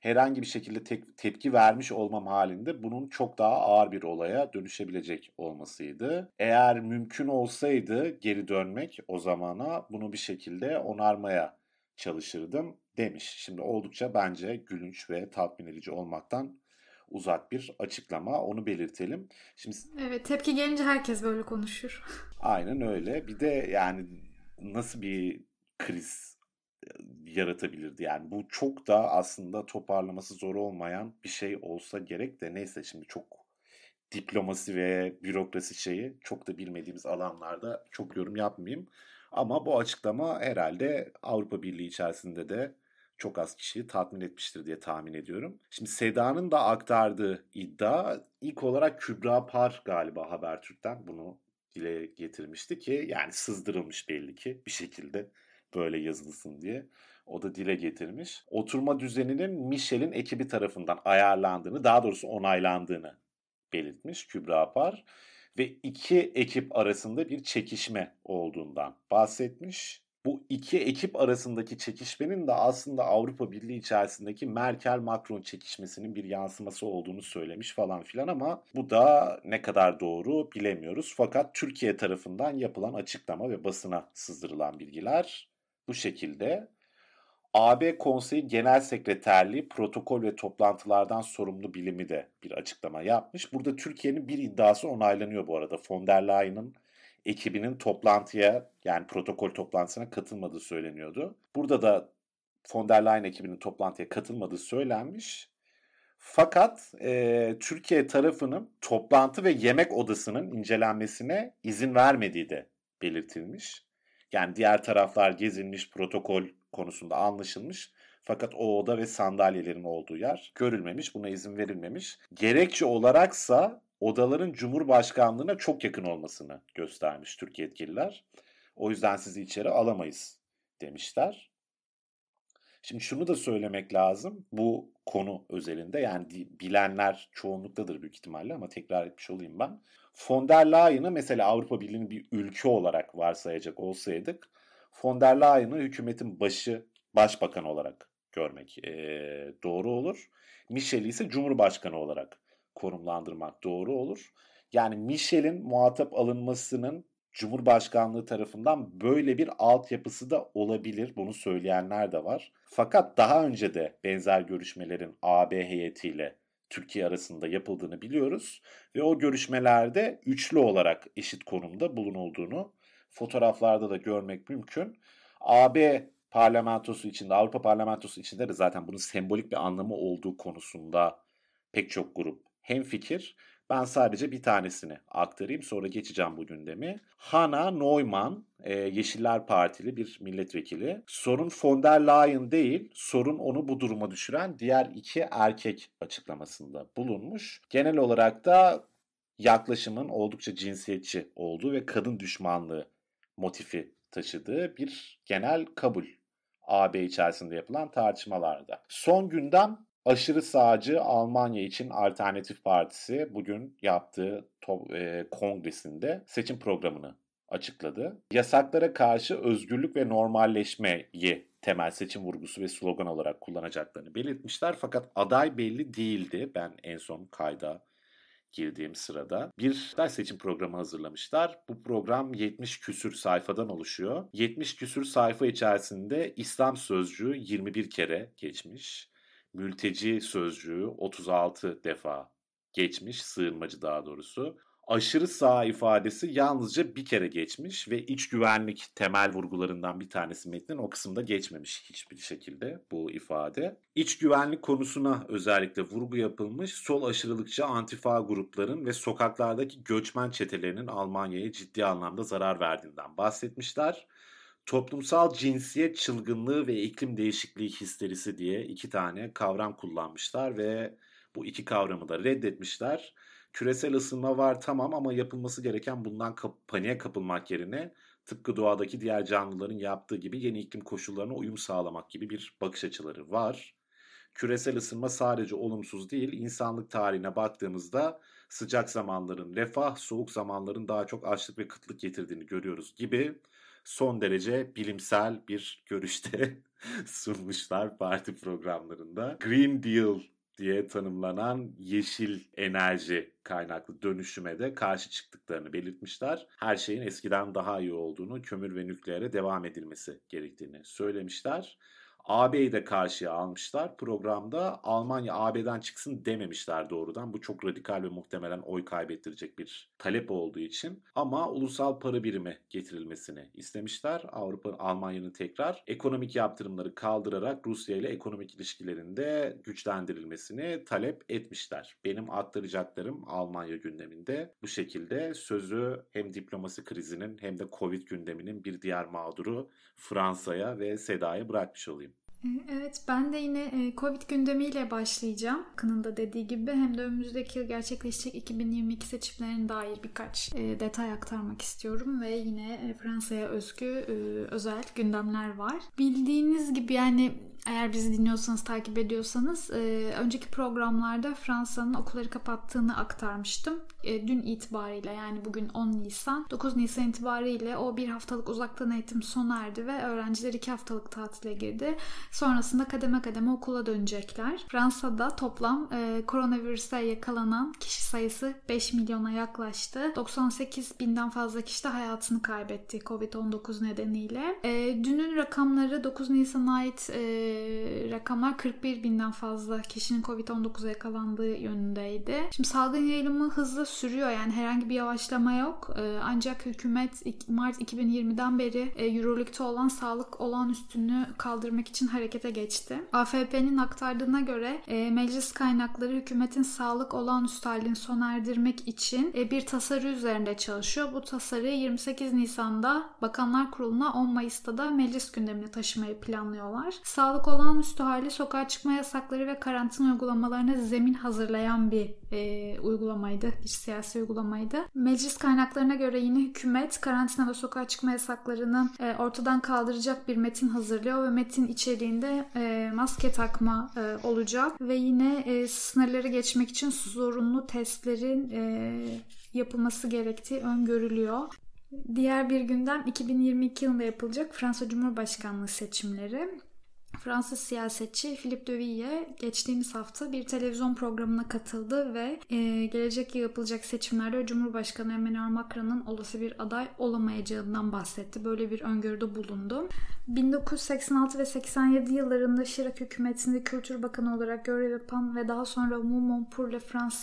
herhangi 0.00 0.40
bir 0.40 0.46
şekilde 0.46 0.84
tek, 0.84 1.18
tepki 1.18 1.52
vermiş 1.52 1.92
olmam 1.92 2.26
halinde 2.26 2.82
bunun 2.82 3.08
çok 3.08 3.38
daha 3.38 3.56
ağır 3.56 3.92
bir 3.92 4.02
olaya 4.02 4.52
dönüşebilecek 4.52 5.32
olmasıydı. 5.38 6.32
Eğer 6.38 6.80
mümkün 6.80 7.28
olsaydı 7.28 8.18
geri 8.20 8.48
dönmek 8.48 8.98
o 9.08 9.18
zamana 9.18 9.86
bunu 9.90 10.12
bir 10.12 10.18
şekilde 10.18 10.78
onarmaya 10.78 11.56
çalışırdım 11.96 12.76
demiş. 12.96 13.34
Şimdi 13.36 13.60
oldukça 13.60 14.14
bence 14.14 14.56
gülünç 14.56 15.10
ve 15.10 15.30
tatmin 15.30 15.66
edici 15.66 15.90
olmaktan 15.90 16.58
uzak 17.08 17.52
bir 17.52 17.74
açıklama 17.78 18.42
onu 18.42 18.66
belirtelim. 18.66 19.28
Şimdi 19.56 19.76
Evet 20.00 20.24
tepki 20.24 20.54
gelince 20.54 20.84
herkes 20.84 21.22
böyle 21.22 21.42
konuşur. 21.42 22.02
Aynen 22.40 22.80
öyle. 22.80 23.26
Bir 23.26 23.40
de 23.40 23.68
yani 23.70 24.06
nasıl 24.62 25.02
bir 25.02 25.44
kriz 25.78 26.38
yaratabilirdi 27.24 28.02
yani 28.02 28.30
bu 28.30 28.46
çok 28.48 28.86
da 28.86 29.10
aslında 29.10 29.66
toparlaması 29.66 30.34
zor 30.34 30.54
olmayan 30.54 31.14
bir 31.24 31.28
şey 31.28 31.58
olsa 31.62 31.98
gerek 31.98 32.40
de 32.40 32.54
neyse 32.54 32.82
şimdi 32.82 33.06
çok 33.06 33.44
diplomasi 34.12 34.76
ve 34.76 35.14
bürokrasi 35.22 35.74
şeyi 35.74 36.16
çok 36.20 36.46
da 36.46 36.58
bilmediğimiz 36.58 37.06
alanlarda 37.06 37.84
çok 37.90 38.16
yorum 38.16 38.36
yapmayayım. 38.36 38.88
Ama 39.32 39.66
bu 39.66 39.78
açıklama 39.78 40.40
herhalde 40.40 41.12
Avrupa 41.22 41.62
Birliği 41.62 41.86
içerisinde 41.86 42.48
de 42.48 42.74
çok 43.18 43.38
az 43.38 43.56
kişiyi 43.56 43.86
tatmin 43.86 44.20
etmiştir 44.20 44.66
diye 44.66 44.80
tahmin 44.80 45.14
ediyorum. 45.14 45.60
Şimdi 45.70 45.90
Seda'nın 45.90 46.50
da 46.50 46.64
aktardığı 46.64 47.44
iddia 47.54 48.20
ilk 48.40 48.62
olarak 48.62 49.00
Kübra 49.00 49.46
Par 49.46 49.82
galiba 49.84 50.30
Habertürk'ten 50.30 51.06
bunu 51.06 51.38
dile 51.74 52.06
getirmişti 52.06 52.78
ki 52.78 53.06
yani 53.08 53.32
sızdırılmış 53.32 54.08
belli 54.08 54.34
ki 54.34 54.62
bir 54.66 54.70
şekilde 54.70 55.30
böyle 55.74 55.98
yazılsın 55.98 56.60
diye. 56.60 56.86
O 57.26 57.42
da 57.42 57.54
dile 57.54 57.74
getirmiş. 57.74 58.44
Oturma 58.50 59.00
düzeninin 59.00 59.68
Michel'in 59.68 60.12
ekibi 60.12 60.48
tarafından 60.48 61.00
ayarlandığını, 61.04 61.84
daha 61.84 62.02
doğrusu 62.02 62.28
onaylandığını 62.28 63.18
belirtmiş 63.72 64.26
Kübra 64.26 64.72
Par. 64.72 65.04
Ve 65.58 65.66
iki 65.66 66.20
ekip 66.20 66.76
arasında 66.76 67.28
bir 67.28 67.42
çekişme 67.42 68.16
olduğundan 68.24 68.98
bahsetmiş. 69.10 70.03
Bu 70.24 70.44
iki 70.48 70.78
ekip 70.80 71.16
arasındaki 71.16 71.78
çekişmenin 71.78 72.46
de 72.46 72.52
aslında 72.52 73.04
Avrupa 73.04 73.50
Birliği 73.52 73.76
içerisindeki 73.78 74.46
Merkel-Macron 74.46 75.42
çekişmesinin 75.42 76.14
bir 76.14 76.24
yansıması 76.24 76.86
olduğunu 76.86 77.22
söylemiş 77.22 77.74
falan 77.74 78.02
filan 78.02 78.28
ama 78.28 78.62
bu 78.74 78.90
da 78.90 79.40
ne 79.44 79.62
kadar 79.62 80.00
doğru 80.00 80.52
bilemiyoruz. 80.52 81.14
Fakat 81.16 81.54
Türkiye 81.54 81.96
tarafından 81.96 82.56
yapılan 82.56 82.94
açıklama 82.94 83.50
ve 83.50 83.64
basına 83.64 84.08
sızdırılan 84.14 84.78
bilgiler 84.78 85.48
bu 85.88 85.94
şekilde. 85.94 86.68
AB 87.54 87.98
Konseyi 87.98 88.48
Genel 88.48 88.80
Sekreterliği 88.80 89.68
protokol 89.68 90.22
ve 90.22 90.36
toplantılardan 90.36 91.20
sorumlu 91.20 91.74
bilimi 91.74 92.08
de 92.08 92.28
bir 92.42 92.52
açıklama 92.52 93.02
yapmış. 93.02 93.52
Burada 93.52 93.76
Türkiye'nin 93.76 94.28
bir 94.28 94.38
iddiası 94.38 94.88
onaylanıyor 94.88 95.46
bu 95.46 95.56
arada. 95.56 95.76
Von 95.90 96.06
der 96.06 96.28
Leyen'ın 96.28 96.74
ekibinin 97.26 97.76
toplantıya 97.76 98.70
yani 98.84 99.06
protokol 99.06 99.50
toplantısına 99.50 100.10
katılmadığı 100.10 100.60
söyleniyordu. 100.60 101.36
Burada 101.54 101.82
da 101.82 102.08
von 102.74 102.88
der 102.88 103.04
Leyen 103.04 103.24
ekibinin 103.24 103.56
toplantıya 103.56 104.08
katılmadığı 104.08 104.58
söylenmiş. 104.58 105.50
Fakat 106.18 106.94
e, 107.00 107.56
Türkiye 107.60 108.06
tarafının 108.06 108.70
toplantı 108.80 109.44
ve 109.44 109.50
yemek 109.50 109.92
odasının 109.92 110.52
incelenmesine 110.52 111.54
izin 111.62 111.94
vermediği 111.94 112.48
de 112.48 112.66
belirtilmiş. 113.02 113.84
Yani 114.32 114.56
diğer 114.56 114.82
taraflar 114.82 115.30
gezilmiş, 115.30 115.90
protokol 115.90 116.44
konusunda 116.72 117.16
anlaşılmış. 117.16 117.92
Fakat 118.22 118.54
o 118.54 118.78
oda 118.78 118.98
ve 118.98 119.06
sandalyelerin 119.06 119.84
olduğu 119.84 120.16
yer 120.16 120.52
görülmemiş, 120.54 121.14
buna 121.14 121.28
izin 121.28 121.56
verilmemiş. 121.56 122.18
Gerekçe 122.34 122.84
olaraksa 122.84 123.82
odaların 124.04 124.52
Cumhurbaşkanlığına 124.52 125.56
çok 125.56 125.84
yakın 125.84 126.04
olmasını 126.04 126.60
göstermiş 126.74 127.36
Türkiye 127.36 127.68
yetkililer. 127.68 128.24
O 128.76 128.90
yüzden 128.90 129.16
sizi 129.16 129.42
içeri 129.42 129.68
alamayız 129.68 130.38
demişler. 130.80 131.50
Şimdi 132.82 133.02
şunu 133.02 133.26
da 133.26 133.34
söylemek 133.34 133.94
lazım. 133.94 134.46
Bu 134.52 134.92
konu 135.06 135.44
özelinde 135.48 136.00
yani 136.00 136.26
bilenler 136.60 137.28
çoğunluktadır 137.32 138.02
büyük 138.02 138.16
ihtimalle 138.16 138.54
ama 138.54 138.68
tekrar 138.68 139.06
etmiş 139.06 139.30
olayım 139.30 139.58
ben. 139.58 139.80
Von 140.28 140.48
der 140.48 140.66
Leyen'ı 140.66 141.10
mesela 141.10 141.46
Avrupa 141.46 141.80
Birliği'nin 141.80 142.10
bir 142.10 142.26
ülke 142.32 142.68
olarak 142.68 143.18
varsayacak 143.18 143.80
olsaydık 143.80 144.48
von 145.04 145.20
der 145.20 145.40
Leyen'ı 145.40 145.76
hükümetin 145.76 146.40
başı 146.40 146.86
başbakan 147.14 147.64
olarak 147.64 148.10
görmek 148.32 148.78
e, 148.84 148.92
doğru 149.62 149.90
olur. 149.90 150.30
Michel'i 150.68 151.08
ise 151.08 151.28
cumhurbaşkanı 151.28 151.98
olarak 151.98 152.43
konumlandırmak 152.74 153.64
doğru 153.64 153.92
olur. 153.92 154.32
Yani 154.72 154.96
Michel'in 154.96 155.62
muhatap 155.62 156.14
alınmasının 156.14 157.04
Cumhurbaşkanlığı 157.34 158.26
tarafından 158.26 159.00
böyle 159.00 159.38
bir 159.38 159.50
altyapısı 159.58 160.30
da 160.30 160.50
olabilir. 160.54 161.16
Bunu 161.16 161.34
söyleyenler 161.34 162.12
de 162.12 162.24
var. 162.24 162.52
Fakat 162.64 163.18
daha 163.18 163.44
önce 163.44 163.74
de 163.74 163.98
benzer 164.04 164.40
görüşmelerin 164.40 165.18
AB 165.22 165.64
heyetiyle 165.64 166.36
Türkiye 166.70 167.06
arasında 167.06 167.48
yapıldığını 167.48 168.02
biliyoruz. 168.02 168.62
Ve 168.96 169.02
o 169.02 169.18
görüşmelerde 169.18 170.20
üçlü 170.26 170.58
olarak 170.58 171.06
eşit 171.16 171.44
konumda 171.44 171.96
bulunulduğunu 171.96 172.72
fotoğraflarda 173.10 173.90
da 173.90 173.96
görmek 173.96 174.48
mümkün. 174.48 174.98
AB 175.40 176.10
parlamentosu 176.30 177.08
içinde, 177.08 177.34
Avrupa 177.34 177.62
parlamentosu 177.62 178.20
içinde 178.20 178.48
de 178.48 178.52
zaten 178.52 178.88
bunun 178.88 178.96
sembolik 178.96 179.52
bir 179.52 179.66
anlamı 179.66 179.94
olduğu 179.94 180.36
konusunda 180.36 181.18
pek 181.72 181.90
çok 181.90 182.16
grup 182.16 182.53
hem 182.64 182.82
fikir. 182.82 183.36
Ben 183.70 183.84
sadece 183.84 184.32
bir 184.32 184.42
tanesini 184.42 184.98
aktarayım 185.08 185.62
sonra 185.62 185.86
geçeceğim 185.86 186.36
bu 186.36 186.46
gündemi. 186.46 187.00
Hana 187.16 187.70
Neumann, 187.70 188.46
e, 188.64 188.74
Yeşiller 188.74 189.46
Partili 189.46 189.96
bir 189.96 190.18
milletvekili. 190.20 191.02
Sorun 191.06 191.50
von 191.62 191.82
der 191.82 192.00
Leyen 192.00 192.50
değil, 192.50 192.90
sorun 192.94 193.38
onu 193.38 193.68
bu 193.68 193.80
duruma 193.80 194.10
düşüren 194.10 194.58
diğer 194.58 194.90
iki 194.94 195.26
erkek 195.30 195.90
açıklamasında 196.00 196.86
bulunmuş. 196.96 197.62
Genel 197.70 197.96
olarak 197.96 198.44
da 198.44 198.84
yaklaşımın 199.38 200.08
oldukça 200.08 200.54
cinsiyetçi 200.54 201.32
olduğu 201.36 201.72
ve 201.72 201.86
kadın 201.86 202.18
düşmanlığı 202.18 202.88
motifi 203.36 203.94
taşıdığı 204.10 204.76
bir 204.76 205.20
genel 205.26 205.66
kabul 205.66 206.04
AB 206.62 207.04
içerisinde 207.04 207.54
yapılan 207.54 207.90
tartışmalarda. 207.90 208.82
Son 208.88 209.28
gündem 209.28 209.78
aşırı 210.04 210.42
sağcı 210.42 211.00
Almanya 211.00 211.62
için 211.62 211.90
Alternatif 211.90 212.64
Partisi 212.64 213.28
bugün 213.30 213.78
yaptığı 213.82 214.48
e, 214.94 215.26
kongresinde 215.30 216.22
seçim 216.26 216.58
programını 216.58 217.16
açıkladı. 217.48 218.22
Yasaklara 218.32 218.92
karşı 218.92 219.36
özgürlük 219.36 219.96
ve 219.96 220.08
normalleşmeyi 220.08 221.48
temel 221.60 221.90
seçim 221.90 222.22
vurgusu 222.22 222.60
ve 222.60 222.68
slogan 222.68 223.06
olarak 223.06 223.40
kullanacaklarını 223.40 224.14
belirtmişler. 224.14 224.76
Fakat 224.80 225.12
aday 225.14 225.58
belli 225.58 225.94
değildi. 225.94 226.52
Ben 226.54 226.74
en 226.82 226.98
son 226.98 227.26
kayda 227.26 227.84
girdiğim 228.52 228.94
sırada 228.94 229.52
bir 229.58 229.94
seçim 230.08 230.38
programı 230.38 230.76
hazırlamışlar. 230.76 231.58
Bu 231.68 231.82
program 231.82 232.34
70 232.34 232.80
küsür 232.80 233.12
sayfadan 233.12 233.68
oluşuyor. 233.68 234.28
70 234.32 234.76
küsür 234.76 235.04
sayfa 235.04 235.46
içerisinde 235.46 236.34
İslam 236.36 236.76
sözcüğü 236.76 237.36
21 237.36 237.90
kere 237.90 238.32
geçmiş. 238.36 239.13
Mülteci 239.54 240.20
sözcüğü 240.20 240.86
36 240.86 241.84
defa 241.84 242.30
geçmiş, 242.72 243.22
sığınmacı 243.22 243.82
daha 243.82 244.06
doğrusu 244.06 244.58
aşırı 244.86 245.28
sağ 245.28 245.64
ifadesi 245.64 246.30
yalnızca 246.32 246.96
bir 246.96 247.04
kere 247.04 247.26
geçmiş 247.26 247.88
ve 247.88 248.06
iç 248.06 248.28
güvenlik 248.28 248.86
temel 248.94 249.32
vurgularından 249.32 250.00
bir 250.00 250.10
tanesi 250.10 250.48
metnin 250.48 250.78
o 250.78 250.90
kısımda 250.90 251.22
geçmemiş 251.22 251.84
hiçbir 251.90 252.16
şekilde 252.16 252.82
bu 252.90 253.10
ifade. 253.10 253.80
İç 253.94 254.18
güvenlik 254.18 254.62
konusuna 254.62 255.24
özellikle 255.28 255.82
vurgu 255.82 256.16
yapılmış 256.16 256.74
sol 256.74 257.02
aşırılıkçı 257.04 257.64
antifa 257.64 258.20
grupların 258.20 258.86
ve 258.86 258.92
sokaklardaki 258.92 259.84
göçmen 259.84 260.30
çetelerinin 260.30 260.86
Almanya'ya 260.86 261.52
ciddi 261.52 261.84
anlamda 261.84 262.22
zarar 262.22 262.60
verdiğinden 262.60 263.16
bahsetmişler. 263.16 264.06
Toplumsal 264.66 265.34
cinsiyet 265.34 265.96
çılgınlığı 265.96 266.66
ve 266.66 266.82
iklim 266.82 267.16
değişikliği 267.16 267.68
histerisi 267.68 268.38
diye 268.38 268.64
iki 268.64 268.90
tane 268.90 269.32
kavram 269.32 269.76
kullanmışlar 269.76 270.56
ve 270.56 270.98
bu 271.34 271.46
iki 271.46 271.64
kavramı 271.64 272.08
da 272.08 272.24
reddetmişler 272.24 273.14
küresel 273.52 273.94
ısınma 273.94 274.38
var 274.38 274.60
tamam 274.60 274.94
ama 274.94 275.12
yapılması 275.12 275.62
gereken 275.62 276.04
bundan 276.04 276.34
kap- 276.34 276.68
paniğe 276.68 276.98
kapılmak 276.98 277.50
yerine 277.50 277.94
tıpkı 278.24 278.56
doğadaki 278.56 279.00
diğer 279.00 279.24
canlıların 279.24 279.78
yaptığı 279.78 280.16
gibi 280.16 280.40
yeni 280.44 280.60
iklim 280.60 280.84
koşullarına 280.84 281.34
uyum 281.34 281.58
sağlamak 281.58 282.10
gibi 282.10 282.30
bir 282.30 282.56
bakış 282.60 282.84
açıları 282.84 283.30
var. 283.30 283.74
Küresel 284.34 284.76
ısınma 284.76 285.08
sadece 285.08 285.54
olumsuz 285.54 286.10
değil, 286.10 286.32
insanlık 286.32 286.90
tarihine 286.90 287.36
baktığımızda 287.36 288.20
sıcak 288.48 288.90
zamanların 288.90 289.56
refah, 289.56 289.96
soğuk 289.96 290.30
zamanların 290.30 290.88
daha 290.88 291.06
çok 291.06 291.26
açlık 291.26 291.58
ve 291.58 291.68
kıtlık 291.68 292.00
getirdiğini 292.00 292.46
görüyoruz 292.46 292.94
gibi 292.96 293.40
son 293.84 294.20
derece 294.20 294.76
bilimsel 294.76 295.48
bir 295.48 295.84
görüşte 295.86 296.58
sunmuşlar 297.06 297.98
parti 297.98 298.36
programlarında. 298.36 299.36
Green 299.40 299.82
Deal 299.82 300.20
diye 300.58 300.86
tanımlanan 300.86 301.72
yeşil 301.78 302.40
enerji 302.56 303.34
kaynaklı 303.42 304.02
dönüşüme 304.02 304.58
de 304.58 304.74
karşı 304.74 305.10
çıktıklarını 305.10 305.72
belirtmişler. 305.72 306.46
Her 306.56 306.76
şeyin 306.76 307.02
eskiden 307.02 307.54
daha 307.54 307.80
iyi 307.80 307.92
olduğunu, 307.92 308.42
kömür 308.42 308.76
ve 308.76 308.86
nükleere 308.86 309.32
devam 309.32 309.64
edilmesi 309.64 310.20
gerektiğini 310.28 310.80
söylemişler. 310.84 311.78
AB'yi 312.26 312.72
de 312.72 312.84
karşıya 312.84 313.32
almışlar. 313.32 313.96
Programda 313.96 314.80
Almanya 314.84 315.34
AB'den 315.34 315.80
çıksın 315.80 316.24
dememişler 316.24 316.90
doğrudan. 316.90 317.32
Bu 317.32 317.40
çok 317.40 317.64
radikal 317.64 318.02
ve 318.02 318.08
muhtemelen 318.08 318.58
oy 318.58 318.84
kaybettirecek 318.84 319.58
bir 319.58 319.90
talep 319.98 320.30
olduğu 320.30 320.58
için. 320.58 321.02
Ama 321.14 321.50
ulusal 321.50 322.00
para 322.00 322.24
birimi 322.24 322.58
getirilmesini 322.70 323.48
istemişler. 323.54 324.22
Avrupa 324.32 324.76
Almanya'nın 324.78 325.30
tekrar 325.30 325.84
ekonomik 325.86 326.36
yaptırımları 326.36 326.94
kaldırarak 326.94 327.66
Rusya 327.66 327.96
ile 327.96 328.08
ekonomik 328.08 328.54
ilişkilerinde 328.54 329.56
güçlendirilmesini 329.64 330.84
talep 330.84 331.24
etmişler. 331.28 331.96
Benim 332.04 332.30
aktaracaklarım 332.30 333.24
Almanya 333.26 333.76
gündeminde 333.76 334.54
bu 334.62 334.68
şekilde 334.68 335.34
sözü 335.34 336.02
hem 336.10 336.34
diplomasi 336.34 336.84
krizinin 336.84 337.38
hem 337.40 337.58
de 337.58 337.64
Covid 337.78 338.02
gündeminin 338.02 338.64
bir 338.64 338.82
diğer 338.82 339.06
mağduru 339.06 339.70
Fransa'ya 339.96 340.78
ve 340.78 340.98
Seda'ya 340.98 341.48
bırakmış 341.48 341.88
olayım. 341.88 342.13
Evet 342.68 343.02
ben 343.08 343.32
de 343.32 343.36
yine 343.36 343.62
e, 343.62 343.92
Covid 343.96 344.22
gündemiyle 344.28 344.90
başlayacağım. 344.90 345.62
Kınında 345.76 346.16
dediği 346.16 346.46
gibi 346.46 346.70
hem 346.70 346.98
de 346.98 347.02
önümüzdeki 347.02 347.58
yıl 347.58 347.66
gerçekleşecek 347.66 348.34
2022 348.34 349.06
seçimlerine 349.06 349.68
dair 349.68 350.02
birkaç 350.02 350.54
e, 350.54 350.80
detay 350.80 351.12
aktarmak 351.12 351.62
istiyorum 351.62 352.20
ve 352.20 352.30
yine 352.30 352.72
e, 352.74 352.94
Fransa'ya 352.94 353.48
özgü 353.48 353.86
özel 354.50 354.82
gündemler 354.94 355.56
var. 355.56 355.76
Bildiğiniz 355.98 356.74
gibi 356.74 356.92
yani 356.92 357.32
eğer 357.66 357.92
bizi 357.92 358.18
dinliyorsanız, 358.18 358.64
takip 358.64 358.98
ediyorsanız 358.98 359.70
önceki 360.20 360.48
programlarda 360.48 361.34
Fransa'nın 361.34 361.94
okulları 361.94 362.30
kapattığını 362.30 362.96
aktarmıştım. 362.96 363.74
Dün 364.04 364.42
itibariyle 364.42 365.12
yani 365.12 365.44
bugün 365.44 365.68
10 365.68 365.92
Nisan, 365.92 366.46
9 366.50 366.76
Nisan 366.76 367.08
itibariyle 367.08 367.76
o 367.76 367.96
bir 367.96 368.08
haftalık 368.08 368.48
uzaktan 368.48 368.90
eğitim 368.90 369.22
sona 369.22 369.62
erdi 369.62 369.86
ve 369.86 370.02
öğrenciler 370.02 370.52
iki 370.52 370.70
haftalık 370.70 371.10
tatile 371.10 371.52
girdi. 371.52 371.96
Sonrasında 372.30 372.84
kademe 372.84 373.22
kademe 373.22 373.50
okula 373.50 373.86
dönecekler. 373.86 374.64
Fransa'da 374.68 375.36
toplam 375.36 375.88
e, 375.92 376.22
koronavirüse 376.26 376.98
yakalanan 376.98 377.72
kişi 377.80 378.02
sayısı 378.02 378.54
5 378.68 378.92
milyona 378.92 379.30
yaklaştı. 379.30 380.12
98 380.16 381.00
binden 381.00 381.30
fazla 381.30 381.60
kişi 381.60 381.84
de 381.84 381.88
hayatını 381.88 382.42
kaybetti 382.42 382.98
Covid-19 382.98 383.84
nedeniyle. 383.84 384.58
E, 384.64 385.04
dünün 385.04 385.36
rakamları 385.36 386.04
9 386.04 386.30
Nisan'a 386.30 386.74
ait 386.74 387.10
e, 387.14 387.53
rakamlar 388.10 388.56
41 388.56 389.02
binden 389.02 389.30
fazla 389.30 389.82
kişinin 389.82 390.22
Covid-19'a 390.22 390.88
yakalandığı 390.88 391.56
yönündeydi. 391.56 392.34
Şimdi 392.50 392.68
salgın 392.68 393.06
yayılımı 393.06 393.50
hızlı 393.50 393.86
sürüyor 393.86 394.30
yani 394.30 394.52
herhangi 394.52 394.88
bir 394.88 394.94
yavaşlama 394.94 395.52
yok. 395.52 395.90
E, 395.98 396.18
ancak 396.22 396.66
hükümet 396.66 397.48
Mart 397.48 397.82
2020'den 397.82 398.58
beri 398.58 398.92
e, 398.96 399.06
yürürlükte 399.06 399.62
olan 399.62 399.88
sağlık 399.88 400.40
olağanüstünü 400.40 401.26
kaldırmak 401.38 401.88
için 401.88 402.06
hareket 402.06 402.34
harekete 402.34 402.50
geçti. 402.50 403.04
AFP'nin 403.12 403.76
aktardığına 403.76 404.40
göre 404.40 404.80
e, 404.86 405.10
meclis 405.10 405.52
kaynakları 405.52 406.12
hükümetin 406.12 406.62
sağlık 406.62 407.14
olağanüstü 407.14 407.68
halini 407.68 407.96
sona 407.96 408.32
erdirmek 408.32 408.88
için 408.88 409.32
e, 409.36 409.50
bir 409.50 409.66
tasarı 409.66 410.08
üzerinde 410.08 410.56
çalışıyor. 410.56 411.08
Bu 411.12 411.20
tasarı 411.20 411.68
28 411.68 412.32
Nisan'da 412.32 413.02
Bakanlar 413.22 413.70
Kurulu'na 413.70 414.12
10 414.12 414.34
Mayıs'ta 414.34 414.78
da 414.78 414.90
meclis 414.90 415.32
gündemine 415.32 415.70
taşımayı 415.70 416.20
planlıyorlar. 416.20 416.94
Sağlık 417.02 417.43
Ortalık 417.44 417.60
olağanüstü 417.60 418.02
hali 418.02 418.30
sokağa 418.30 418.68
çıkma 418.68 418.92
yasakları 418.92 419.46
ve 419.46 419.60
karantina 419.60 420.12
uygulamalarına 420.12 420.74
zemin 420.74 421.14
hazırlayan 421.14 421.90
bir 421.90 422.14
e, 422.32 422.80
uygulamaydı. 422.80 423.52
Bir 423.62 423.68
siyasi 423.68 424.20
uygulamaydı. 424.20 424.76
Meclis 424.94 425.36
kaynaklarına 425.36 425.94
göre 425.94 426.20
yine 426.20 426.38
hükümet 426.38 427.00
karantina 427.00 427.48
ve 427.48 427.54
sokağa 427.54 427.88
çıkma 427.88 428.12
yasaklarını 428.12 428.90
e, 429.00 429.14
ortadan 429.18 429.60
kaldıracak 429.60 430.28
bir 430.28 430.36
metin 430.36 430.68
hazırlıyor 430.68 431.24
ve 431.24 431.30
metin 431.30 431.66
içeriğinde 431.66 432.48
e, 432.56 432.90
maske 432.94 433.32
takma 433.32 433.90
e, 433.96 434.26
olacak 434.26 434.80
ve 434.80 434.94
yine 434.94 435.36
e, 435.46 435.68
sınırları 435.68 436.28
geçmek 436.28 436.70
için 436.70 436.90
zorunlu 436.90 437.66
testlerin 437.66 438.50
e, 438.50 439.20
yapılması 439.54 440.08
gerektiği 440.08 440.60
öngörülüyor. 440.60 441.54
Diğer 442.14 442.50
bir 442.50 442.60
gündem 442.60 443.02
2022 443.06 443.84
yılında 443.84 444.02
yapılacak 444.02 444.54
Fransa 444.54 444.88
Cumhurbaşkanlığı 444.88 445.68
seçimleri. 445.68 446.60
Fransız 447.24 447.58
siyasetçi 447.58 448.36
Philippe 448.36 448.72
de 448.72 448.78
Ville 448.78 449.34
geçtiğimiz 449.40 449.94
hafta 449.94 450.32
bir 450.32 450.46
televizyon 450.46 450.94
programına 450.94 451.48
katıldı 451.48 452.14
ve 452.14 452.40
e, 452.50 452.86
gelecek 452.86 453.34
yıl 453.34 453.42
yapılacak 453.42 453.84
seçimlerde 453.84 454.46
Cumhurbaşkanı 454.46 455.12
Emmanuel 455.12 455.50
Macron'un 455.50 456.00
olası 456.06 456.40
bir 456.40 456.62
aday 456.62 456.88
olamayacağından 456.98 457.92
bahsetti. 457.92 458.44
Böyle 458.44 458.70
bir 458.70 458.80
öngörüde 458.80 459.34
bulundu. 459.34 459.88
1986 460.28 461.38
ve 461.38 461.46
87 461.46 462.14
yıllarında 462.14 462.64
Chirac 462.64 463.00
hükümetinde 463.00 463.62
Kültür 463.62 464.02
Bakanı 464.02 464.36
olarak 464.36 464.64
görev 464.64 464.90
yapan 464.90 465.36
ve 465.36 465.48
daha 465.48 465.64
sonra 465.64 465.98
Mouvement 465.98 466.52
pour 466.52 466.72
la 466.72 466.78
France 466.78 467.16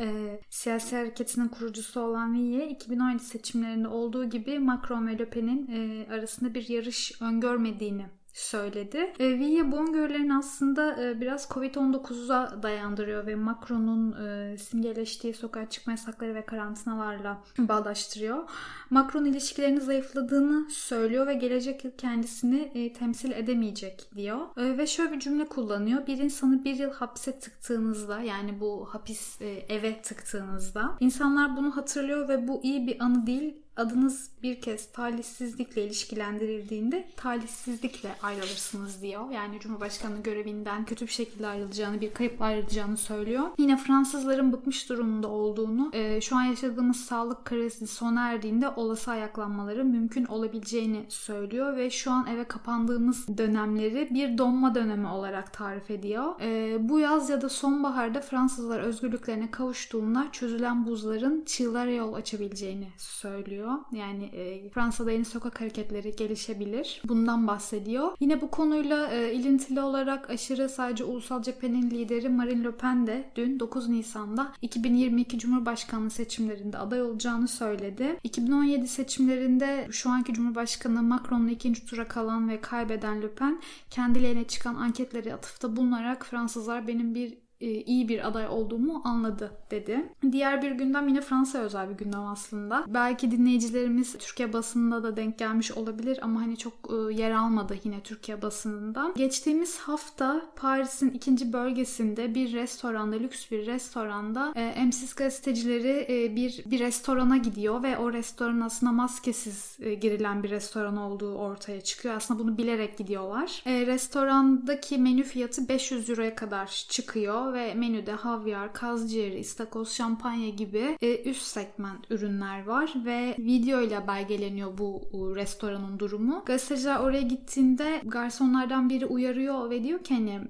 e, 0.00 0.40
siyasi 0.50 0.96
hareketinin 0.96 1.48
kurucusu 1.48 2.00
olan 2.00 2.34
Ville 2.34 2.68
2017 2.68 3.24
seçimlerinde 3.24 3.88
olduğu 3.88 4.24
gibi 4.24 4.58
Macron 4.58 5.06
ve 5.06 5.18
Le 5.18 5.30
Pen'in 5.30 5.70
e, 5.70 6.06
arasında 6.14 6.54
bir 6.54 6.68
yarış 6.68 7.22
öngörmediğini 7.22 8.06
söyledi. 8.32 9.12
E, 9.18 9.38
Ville 9.38 9.72
bu 9.72 9.76
öngörülerin 9.76 10.28
aslında 10.28 11.02
e, 11.02 11.20
biraz 11.20 11.44
Covid-19'a 11.44 12.62
dayandırıyor 12.62 13.26
ve 13.26 13.34
Macron'un 13.34 14.12
e, 14.12 14.58
simgeleştiği 14.58 15.34
sokağa 15.34 15.70
çıkma 15.70 15.92
yasakları 15.92 16.34
ve 16.34 16.46
karantinalarla 16.46 17.42
bağdaştırıyor. 17.58 18.48
Macron 18.90 19.24
ilişkilerini 19.24 19.80
zayıfladığını 19.80 20.70
söylüyor 20.70 21.26
ve 21.26 21.34
gelecek 21.34 21.84
yıl 21.84 21.92
kendisini 21.92 22.70
e, 22.74 22.92
temsil 22.92 23.32
edemeyecek 23.32 24.10
diyor. 24.16 24.38
E, 24.56 24.78
ve 24.78 24.86
şöyle 24.86 25.12
bir 25.12 25.20
cümle 25.20 25.48
kullanıyor. 25.48 26.06
Bir 26.06 26.18
insanı 26.18 26.64
bir 26.64 26.74
yıl 26.74 26.90
hapse 26.90 27.38
tıktığınızda 27.38 28.20
yani 28.20 28.60
bu 28.60 28.88
hapis 28.90 29.42
e, 29.42 29.48
eve 29.48 30.02
tıktığınızda 30.02 30.96
insanlar 31.00 31.56
bunu 31.56 31.76
hatırlıyor 31.76 32.28
ve 32.28 32.48
bu 32.48 32.60
iyi 32.62 32.86
bir 32.86 33.00
anı 33.04 33.26
değil 33.26 33.61
adınız 33.76 34.30
bir 34.42 34.60
kez 34.60 34.92
talihsizlikle 34.92 35.84
ilişkilendirildiğinde 35.84 37.08
talihsizlikle 37.16 38.14
ayrılırsınız 38.22 39.02
diyor. 39.02 39.30
Yani 39.30 39.60
Cumhurbaşkanı 39.60 40.22
görevinden 40.22 40.84
kötü 40.84 41.06
bir 41.06 41.12
şekilde 41.12 41.46
ayrılacağını, 41.46 42.00
bir 42.00 42.14
kayıp 42.14 42.42
ayrılacağını 42.42 42.96
söylüyor. 42.96 43.42
Yine 43.58 43.76
Fransızların 43.76 44.52
bıkmış 44.52 44.88
durumunda 44.88 45.28
olduğunu, 45.28 45.90
e, 45.92 46.20
şu 46.20 46.36
an 46.36 46.42
yaşadığımız 46.42 46.96
sağlık 46.96 47.44
krizi 47.44 47.86
sona 47.86 48.30
erdiğinde 48.32 48.68
olası 48.68 49.10
ayaklanmaları 49.10 49.84
mümkün 49.84 50.24
olabileceğini 50.24 51.04
söylüyor 51.08 51.76
ve 51.76 51.90
şu 51.90 52.10
an 52.10 52.26
eve 52.26 52.44
kapandığımız 52.44 53.38
dönemleri 53.38 54.08
bir 54.14 54.38
donma 54.38 54.74
dönemi 54.74 55.06
olarak 55.06 55.52
tarif 55.52 55.90
ediyor. 55.90 56.40
E, 56.40 56.76
bu 56.88 56.98
yaz 56.98 57.30
ya 57.30 57.42
da 57.42 57.48
sonbaharda 57.48 58.20
Fransızlar 58.20 58.80
özgürlüklerine 58.80 59.50
kavuştuğunda 59.50 60.28
çözülen 60.32 60.86
buzların 60.86 61.44
çığlara 61.46 61.90
yol 61.90 62.12
açabileceğini 62.12 62.88
söylüyor. 62.98 63.61
Yani 63.92 64.24
e, 64.24 64.70
Fransa'da 64.70 65.12
yeni 65.12 65.24
sokak 65.24 65.60
hareketleri 65.60 66.16
gelişebilir. 66.16 67.02
Bundan 67.04 67.46
bahsediyor. 67.46 68.16
Yine 68.20 68.40
bu 68.40 68.50
konuyla 68.50 69.12
e, 69.12 69.34
ilintili 69.34 69.80
olarak 69.80 70.30
aşırı 70.30 70.68
sadece 70.68 71.04
ulusal 71.04 71.42
cephenin 71.42 71.90
lideri 71.90 72.28
Marine 72.28 72.64
Le 72.64 72.70
Pen 72.70 73.06
de 73.06 73.24
dün 73.36 73.60
9 73.60 73.88
Nisan'da 73.88 74.52
2022 74.62 75.38
Cumhurbaşkanlığı 75.38 76.10
seçimlerinde 76.10 76.78
aday 76.78 77.02
olacağını 77.02 77.48
söyledi. 77.48 78.16
2017 78.24 78.88
seçimlerinde 78.88 79.88
şu 79.90 80.10
anki 80.10 80.32
Cumhurbaşkanı 80.32 81.02
Macron'la 81.02 81.50
ikinci 81.50 81.86
tura 81.86 82.08
kalan 82.08 82.48
ve 82.48 82.60
kaybeden 82.60 83.22
Le 83.22 83.34
Pen 83.34 83.60
kendilerine 83.90 84.44
çıkan 84.44 84.74
anketleri 84.74 85.34
atıfta 85.34 85.76
bulunarak 85.76 86.26
Fransızlar 86.26 86.88
benim 86.88 87.14
bir 87.14 87.41
iyi 87.62 88.08
bir 88.08 88.28
aday 88.28 88.48
olduğumu 88.48 89.02
anladı 89.04 89.52
dedi. 89.70 90.08
Diğer 90.32 90.62
bir 90.62 90.70
gündem 90.70 91.08
yine 91.08 91.20
Fransa'ya 91.20 91.64
özel 91.64 91.90
bir 91.90 91.94
gündem 91.94 92.26
aslında. 92.26 92.84
Belki 92.88 93.30
dinleyicilerimiz 93.30 94.18
Türkiye 94.18 94.52
basınında 94.52 95.02
da 95.02 95.16
denk 95.16 95.38
gelmiş 95.38 95.72
olabilir 95.72 96.18
ama 96.22 96.40
hani 96.40 96.56
çok 96.56 96.72
e, 96.90 97.14
yer 97.14 97.30
almadı 97.30 97.76
yine 97.84 98.00
Türkiye 98.00 98.42
basınında. 98.42 99.12
Geçtiğimiz 99.16 99.78
hafta 99.78 100.42
Paris'in 100.56 101.10
ikinci 101.10 101.52
bölgesinde 101.52 102.34
bir 102.34 102.52
restoranda, 102.52 103.16
lüks 103.16 103.50
bir 103.50 103.66
restoranda 103.66 104.52
e, 104.56 104.60
emsiz 104.62 105.14
gazetecileri 105.14 106.06
bir 106.36 106.62
bir 106.66 106.80
restorana 106.80 107.36
gidiyor 107.36 107.82
ve 107.82 107.98
o 107.98 108.12
restoran 108.12 108.60
aslında 108.60 108.92
maskesiz 108.92 109.78
girilen 110.00 110.42
bir 110.42 110.50
restoran 110.50 110.96
olduğu 110.96 111.34
ortaya 111.34 111.80
çıkıyor. 111.80 112.14
Aslında 112.14 112.40
bunu 112.40 112.58
bilerek 112.58 112.98
gidiyorlar. 112.98 113.62
Restorandaki 113.66 114.98
menü 114.98 115.22
fiyatı 115.22 115.68
500 115.68 116.10
euroya 116.10 116.34
kadar 116.34 116.86
çıkıyor 116.88 117.51
ve 117.52 117.74
menüde 117.74 118.12
havyar, 118.12 118.72
kaz 118.72 119.12
ciğeri, 119.12 119.38
istakoz, 119.38 119.92
şampanya 119.92 120.48
gibi 120.48 120.96
e, 121.00 121.30
üst 121.30 121.42
segment 121.42 122.10
ürünler 122.10 122.66
var 122.66 122.92
ve 123.04 123.36
video 123.38 123.80
ile 123.80 124.06
belgeleniyor 124.08 124.78
bu 124.78 125.02
restoranın 125.36 125.98
durumu. 125.98 126.42
Gazeteciler 126.46 127.00
oraya 127.00 127.22
gittiğinde 127.22 128.00
garsonlardan 128.04 128.90
biri 128.90 129.06
uyarıyor 129.06 129.70
ve 129.70 129.84
diyor 129.84 130.04
ki 130.04 130.14
hani 130.14 130.40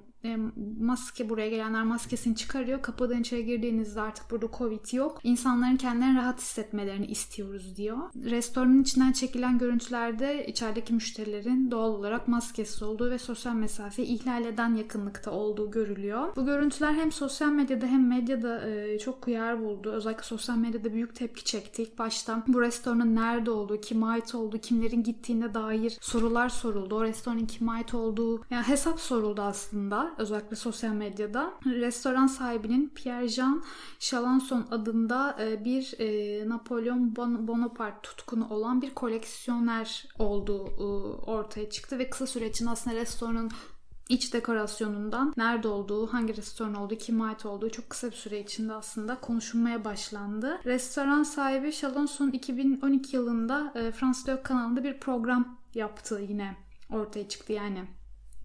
maske 0.80 1.28
buraya 1.28 1.48
gelenler 1.48 1.82
maskesini 1.82 2.36
çıkarıyor. 2.36 2.82
Kapıdan 2.82 3.20
içeri 3.20 3.44
girdiğinizde 3.44 4.00
artık 4.00 4.30
burada 4.30 4.48
Covid 4.58 4.92
yok. 4.92 5.20
İnsanların 5.24 5.76
kendilerini 5.76 6.18
rahat 6.18 6.40
hissetmelerini 6.40 7.06
istiyoruz 7.06 7.76
diyor. 7.76 7.98
Restoranın 8.24 8.82
içinden 8.82 9.12
çekilen 9.12 9.58
görüntülerde 9.58 10.46
içerideki 10.46 10.94
müşterilerin 10.94 11.70
doğal 11.70 11.90
olarak 11.90 12.28
maskesiz 12.28 12.82
olduğu 12.82 13.10
ve 13.10 13.18
sosyal 13.18 13.54
mesafe 13.54 14.02
ihlal 14.02 14.44
eden 14.44 14.74
yakınlıkta 14.74 15.30
olduğu 15.30 15.70
görülüyor. 15.70 16.36
Bu 16.36 16.46
görüntüler 16.46 16.92
hem 16.92 17.12
sosyal 17.12 17.48
medyada 17.48 17.86
hem 17.86 18.08
medyada 18.08 18.68
e, 18.68 18.98
çok 18.98 19.28
yer 19.28 19.62
buldu. 19.62 19.90
Özellikle 19.90 20.22
sosyal 20.22 20.56
medyada 20.56 20.92
büyük 20.92 21.14
tepki 21.14 21.44
çekti. 21.44 21.82
İlk 21.82 21.98
başta 21.98 22.42
bu 22.46 22.60
restoranın 22.62 23.16
nerede 23.16 23.50
olduğu, 23.50 23.80
kime 23.80 24.06
ait 24.06 24.34
olduğu, 24.34 24.58
kimlerin 24.58 25.02
gittiğine 25.02 25.54
dair 25.54 25.98
sorular 26.00 26.48
soruldu. 26.48 26.94
O 26.94 27.04
restoranın 27.04 27.46
kime 27.46 27.72
ait 27.72 27.94
olduğu 27.94 28.44
yani 28.50 28.62
hesap 28.62 29.00
soruldu 29.00 29.42
aslında 29.42 30.11
özellikle 30.18 30.56
sosyal 30.56 30.92
medyada. 30.92 31.54
Restoran 31.66 32.26
sahibinin 32.26 32.92
Pierre 32.94 33.28
Jean 33.28 33.62
Chalençon 33.98 34.66
adında 34.70 35.36
e, 35.40 35.64
bir 35.64 35.94
e, 35.98 36.48
Napolyon 36.48 37.16
Bonaparte 37.16 38.02
tutkunu 38.02 38.48
olan 38.48 38.82
bir 38.82 38.94
koleksiyoner 38.94 40.06
olduğu 40.18 40.66
e, 40.66 40.82
ortaya 41.30 41.70
çıktı 41.70 41.98
ve 41.98 42.10
kısa 42.10 42.26
süre 42.26 42.48
için 42.48 42.66
aslında 42.66 42.96
restoranın 42.96 43.50
iç 44.08 44.34
dekorasyonundan 44.34 45.34
nerede 45.36 45.68
olduğu, 45.68 46.06
hangi 46.06 46.36
restoran 46.36 46.74
olduğu, 46.74 46.96
kime 46.96 47.24
ait 47.24 47.46
olduğu 47.46 47.70
çok 47.70 47.90
kısa 47.90 48.10
bir 48.10 48.16
süre 48.16 48.40
içinde 48.40 48.72
aslında 48.72 49.20
konuşulmaya 49.20 49.84
başlandı. 49.84 50.60
Restoran 50.64 51.22
sahibi 51.22 51.72
Chalonson 51.72 52.30
2012 52.30 53.16
yılında 53.16 53.72
e, 53.74 53.92
Frans 53.92 54.26
4 54.26 54.42
kanalında 54.42 54.84
bir 54.84 55.00
program 55.00 55.58
yaptı 55.74 56.20
yine 56.28 56.56
ortaya 56.90 57.28
çıktı 57.28 57.52
yani 57.52 57.84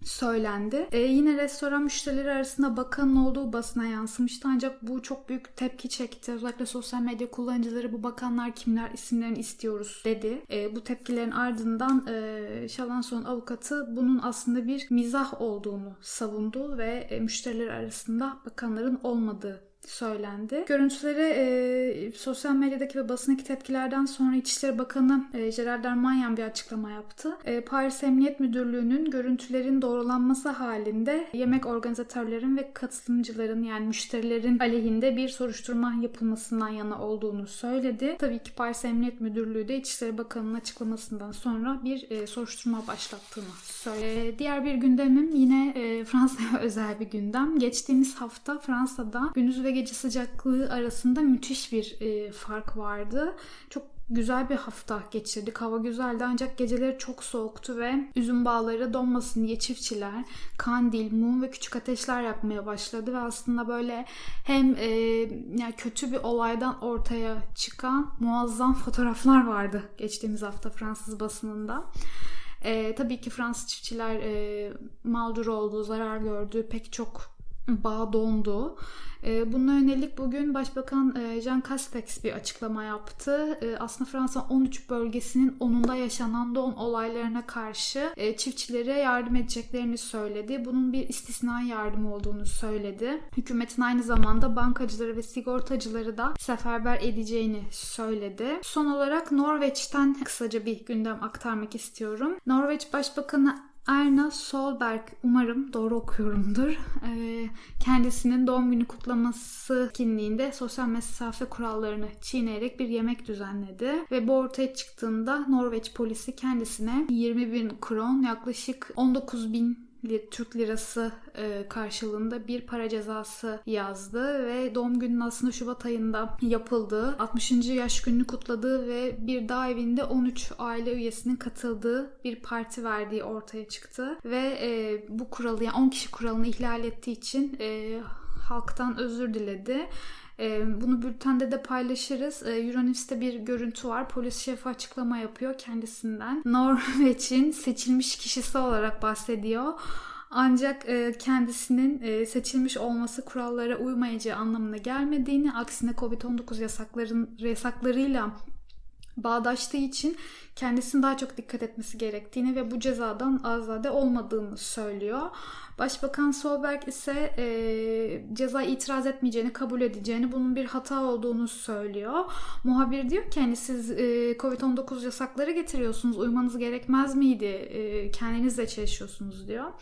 söylendi. 0.04 0.88
E, 0.92 0.98
yine 0.98 1.36
restoran 1.36 1.82
müşterileri 1.82 2.32
arasında 2.32 2.76
bakanın 2.76 3.16
olduğu 3.16 3.52
basına 3.52 3.86
yansımıştı 3.86 4.48
ancak 4.50 4.82
bu 4.82 5.02
çok 5.02 5.28
büyük 5.28 5.56
tepki 5.56 5.88
çekti. 5.88 6.32
Özellikle 6.32 6.66
sosyal 6.66 7.00
medya 7.00 7.30
kullanıcıları 7.30 7.92
bu 7.92 8.02
bakanlar 8.02 8.54
kimler 8.54 8.90
isimlerini 8.90 9.38
istiyoruz 9.38 10.02
dedi. 10.04 10.42
E, 10.50 10.76
bu 10.76 10.84
tepkilerin 10.84 11.30
ardından 11.30 12.06
e, 12.06 12.68
Şalanson 12.68 13.24
avukatı 13.24 13.96
bunun 13.96 14.20
aslında 14.22 14.66
bir 14.66 14.86
mizah 14.90 15.40
olduğunu 15.40 15.96
savundu 16.00 16.78
ve 16.78 17.06
e, 17.10 17.20
müşteriler 17.20 17.68
arasında 17.68 18.36
bakanların 18.46 19.00
olmadığı 19.02 19.67
söylendi. 19.88 20.64
Görüntüleri 20.68 21.22
e, 21.22 22.12
sosyal 22.12 22.52
medyadaki 22.52 22.98
ve 22.98 23.08
basındaki 23.08 23.44
tepkilerden 23.44 24.04
sonra 24.04 24.36
İçişleri 24.36 24.78
Bakanı 24.78 25.24
e, 25.34 25.50
Gerald 25.50 25.84
Darmanin 25.84 26.36
bir 26.36 26.42
açıklama 26.42 26.90
yaptı. 26.90 27.36
E, 27.44 27.60
Paris 27.60 28.02
Emniyet 28.02 28.40
Müdürlüğü'nün 28.40 29.10
görüntülerin 29.10 29.82
doğrulanması 29.82 30.48
halinde 30.48 31.26
yemek 31.32 31.66
organizatörlerin 31.66 32.56
ve 32.56 32.70
katılımcıların 32.74 33.62
yani 33.62 33.86
müşterilerin 33.86 34.58
aleyhinde 34.58 35.16
bir 35.16 35.28
soruşturma 35.28 35.94
yapılmasından 36.02 36.68
yana 36.68 37.02
olduğunu 37.02 37.46
söyledi. 37.46 38.16
Tabii 38.18 38.38
ki 38.38 38.54
Paris 38.56 38.84
Emniyet 38.84 39.20
Müdürlüğü 39.20 39.68
de 39.68 39.76
İçişleri 39.76 40.18
Bakanı'nın 40.18 40.54
açıklamasından 40.54 41.32
sonra 41.32 41.80
bir 41.84 42.10
e, 42.10 42.26
soruşturma 42.26 42.86
başlattığını 42.86 43.44
söyledi. 43.62 44.38
Diğer 44.38 44.64
bir 44.64 44.74
gündemim 44.74 45.30
yine 45.34 45.72
e, 45.76 46.04
Fransa'ya 46.04 46.58
özel 46.60 47.00
bir 47.00 47.10
gündem. 47.10 47.58
Geçtiğimiz 47.58 48.14
hafta 48.14 48.58
Fransa'da 48.58 49.30
gündüz 49.34 49.64
ve 49.64 49.77
gece 49.80 49.94
sıcaklığı 49.94 50.70
arasında 50.70 51.20
müthiş 51.20 51.72
bir 51.72 52.00
e, 52.00 52.32
fark 52.32 52.76
vardı. 52.76 53.36
Çok 53.70 53.82
güzel 54.10 54.48
bir 54.48 54.56
hafta 54.56 55.02
geçirdik. 55.10 55.58
Hava 55.58 55.78
güzeldi 55.78 56.24
ancak 56.26 56.58
geceleri 56.58 56.98
çok 56.98 57.24
soğuktu 57.24 57.76
ve 57.76 57.94
üzüm 58.16 58.44
bağları 58.44 58.92
donmasın 58.92 59.46
diye 59.46 59.58
çiftçiler 59.58 60.24
kandil, 60.58 61.12
mum 61.12 61.42
ve 61.42 61.50
küçük 61.50 61.76
ateşler 61.76 62.22
yakmaya 62.22 62.66
başladı 62.66 63.12
ve 63.12 63.18
aslında 63.18 63.68
böyle 63.68 64.04
hem 64.44 64.76
e, 64.78 64.88
yani 65.58 65.74
kötü 65.76 66.12
bir 66.12 66.18
olaydan 66.22 66.82
ortaya 66.82 67.36
çıkan 67.54 68.14
muazzam 68.20 68.74
fotoğraflar 68.74 69.46
vardı 69.46 69.82
geçtiğimiz 69.98 70.42
hafta 70.42 70.70
Fransız 70.70 71.20
basınında. 71.20 71.84
E, 72.62 72.94
tabii 72.94 73.20
ki 73.20 73.30
Fransız 73.30 73.68
çiftçiler 73.68 74.14
e, 74.14 74.72
mağdur 75.04 75.46
oldu, 75.46 75.84
zarar 75.84 76.16
gördü. 76.16 76.66
Pek 76.70 76.92
çok 76.92 77.37
bağ 77.68 78.12
dondu. 78.12 78.76
Ee, 79.24 79.52
Buna 79.52 79.78
yönelik 79.78 80.18
bugün 80.18 80.54
Başbakan 80.54 81.16
e, 81.16 81.40
Jean 81.40 81.62
Castex 81.68 82.24
bir 82.24 82.32
açıklama 82.32 82.84
yaptı. 82.84 83.58
Ee, 83.62 83.76
aslında 83.80 84.10
Fransa 84.10 84.46
13 84.50 84.90
bölgesinin 84.90 85.56
10'unda 85.60 85.96
yaşanan 85.96 86.54
don 86.54 86.72
olaylarına 86.72 87.46
karşı 87.46 88.12
e, 88.16 88.36
çiftçilere 88.36 88.92
yardım 88.92 89.36
edeceklerini 89.36 89.98
söyledi. 89.98 90.64
Bunun 90.64 90.92
bir 90.92 91.08
istisnai 91.08 91.66
yardım 91.68 92.12
olduğunu 92.12 92.46
söyledi. 92.46 93.20
Hükümetin 93.36 93.82
aynı 93.82 94.02
zamanda 94.02 94.56
bankacıları 94.56 95.16
ve 95.16 95.22
sigortacıları 95.22 96.18
da 96.18 96.34
seferber 96.38 96.98
edeceğini 97.02 97.62
söyledi. 97.70 98.46
Son 98.62 98.86
olarak 98.86 99.32
Norveç'ten 99.32 100.14
kısaca 100.24 100.66
bir 100.66 100.84
gündem 100.84 101.18
aktarmak 101.22 101.74
istiyorum. 101.74 102.36
Norveç 102.46 102.92
Başbakanı 102.92 103.68
Erna 103.88 104.30
Solberg 104.30 105.00
umarım 105.22 105.72
doğru 105.72 105.96
okuyorumdur. 105.96 106.78
Ee, 107.06 107.48
kendisinin 107.84 108.46
doğum 108.46 108.70
günü 108.70 108.84
kutlaması 108.84 109.86
etkinliğinde 109.88 110.52
sosyal 110.52 110.88
mesafe 110.88 111.44
kurallarını 111.44 112.06
çiğneyerek 112.22 112.80
bir 112.80 112.88
yemek 112.88 113.28
düzenledi. 113.28 113.92
Ve 114.10 114.28
bu 114.28 114.36
ortaya 114.36 114.74
çıktığında 114.74 115.38
Norveç 115.48 115.94
polisi 115.94 116.36
kendisine 116.36 117.06
20 117.10 117.52
bin 117.52 117.72
kron 117.80 118.22
yaklaşık 118.22 118.92
19 118.96 119.52
bin 119.52 119.87
Türk 120.30 120.56
lirası 120.56 121.12
e, 121.36 121.68
karşılığında 121.68 122.48
bir 122.48 122.60
para 122.60 122.88
cezası 122.88 123.60
yazdı 123.66 124.46
ve 124.46 124.74
doğum 124.74 124.98
günün 124.98 125.20
aslında 125.20 125.52
Şubat 125.52 125.86
ayında 125.86 126.36
yapıldığı 126.42 127.16
60. 127.18 127.52
yaş 127.52 128.02
gününü 128.02 128.26
kutladığı 128.26 128.88
ve 128.88 129.16
bir 129.20 129.48
dağ 129.48 129.68
evinde 129.68 130.04
13 130.04 130.52
aile 130.58 130.92
üyesinin 130.92 131.36
katıldığı 131.36 132.10
bir 132.24 132.36
parti 132.36 132.84
verdiği 132.84 133.24
ortaya 133.24 133.68
çıktı 133.68 134.18
ve 134.24 134.58
e, 134.62 135.02
bu 135.08 135.30
kuralı 135.30 135.64
yani 135.64 135.76
10 135.76 135.88
kişi 135.88 136.10
kuralını 136.10 136.46
ihlal 136.46 136.84
ettiği 136.84 137.12
için 137.12 137.56
e, 137.60 138.00
halktan 138.48 138.98
özür 138.98 139.34
diledi. 139.34 139.88
Bunu 140.80 141.02
bültende 141.02 141.52
de 141.52 141.62
paylaşırız. 141.62 142.42
Euronews'te 142.46 143.20
bir 143.20 143.34
görüntü 143.34 143.88
var. 143.88 144.08
Polis 144.08 144.36
şefi 144.36 144.68
açıklama 144.68 145.18
yapıyor 145.18 145.58
kendisinden. 145.58 146.42
Norveç'in 146.44 147.50
seçilmiş 147.50 148.16
kişisi 148.16 148.58
olarak 148.58 149.02
bahsediyor. 149.02 149.72
Ancak 150.30 150.86
kendisinin 151.18 152.24
seçilmiş 152.24 152.76
olması 152.76 153.24
kurallara 153.24 153.76
uymayacağı 153.76 154.38
anlamına 154.38 154.76
gelmediğini, 154.76 155.52
aksine 155.52 155.90
Covid-19 155.90 156.62
yasakların 156.62 157.30
yasaklarıyla 157.38 158.30
bağdaştığı 159.24 159.76
için 159.76 160.16
kendisinin 160.56 161.02
daha 161.02 161.16
çok 161.16 161.36
dikkat 161.36 161.62
etmesi 161.62 161.98
gerektiğini 161.98 162.56
ve 162.56 162.70
bu 162.70 162.80
cezadan 162.80 163.40
azade 163.44 163.90
olmadığını 163.90 164.56
söylüyor. 164.56 165.30
Başbakan 165.78 166.30
Solberg 166.30 166.88
ise 166.88 167.34
e, 167.38 167.44
ceza 168.32 168.62
itiraz 168.62 169.06
etmeyeceğini, 169.06 169.52
kabul 169.52 169.80
edeceğini, 169.80 170.32
bunun 170.32 170.56
bir 170.56 170.64
hata 170.64 171.04
olduğunu 171.04 171.48
söylüyor. 171.48 172.24
Muhabir 172.64 173.10
diyor 173.10 173.30
ki 173.30 173.40
hani 173.40 173.56
siz 173.56 173.90
e, 173.90 174.32
Covid-19 174.32 175.04
yasakları 175.04 175.50
getiriyorsunuz, 175.50 176.18
uymanız 176.18 176.58
gerekmez 176.58 177.14
miydi? 177.14 177.44
E, 177.44 178.10
kendinizle 178.10 178.66
çalışıyorsunuz 178.68 179.48
diyor. 179.48 179.72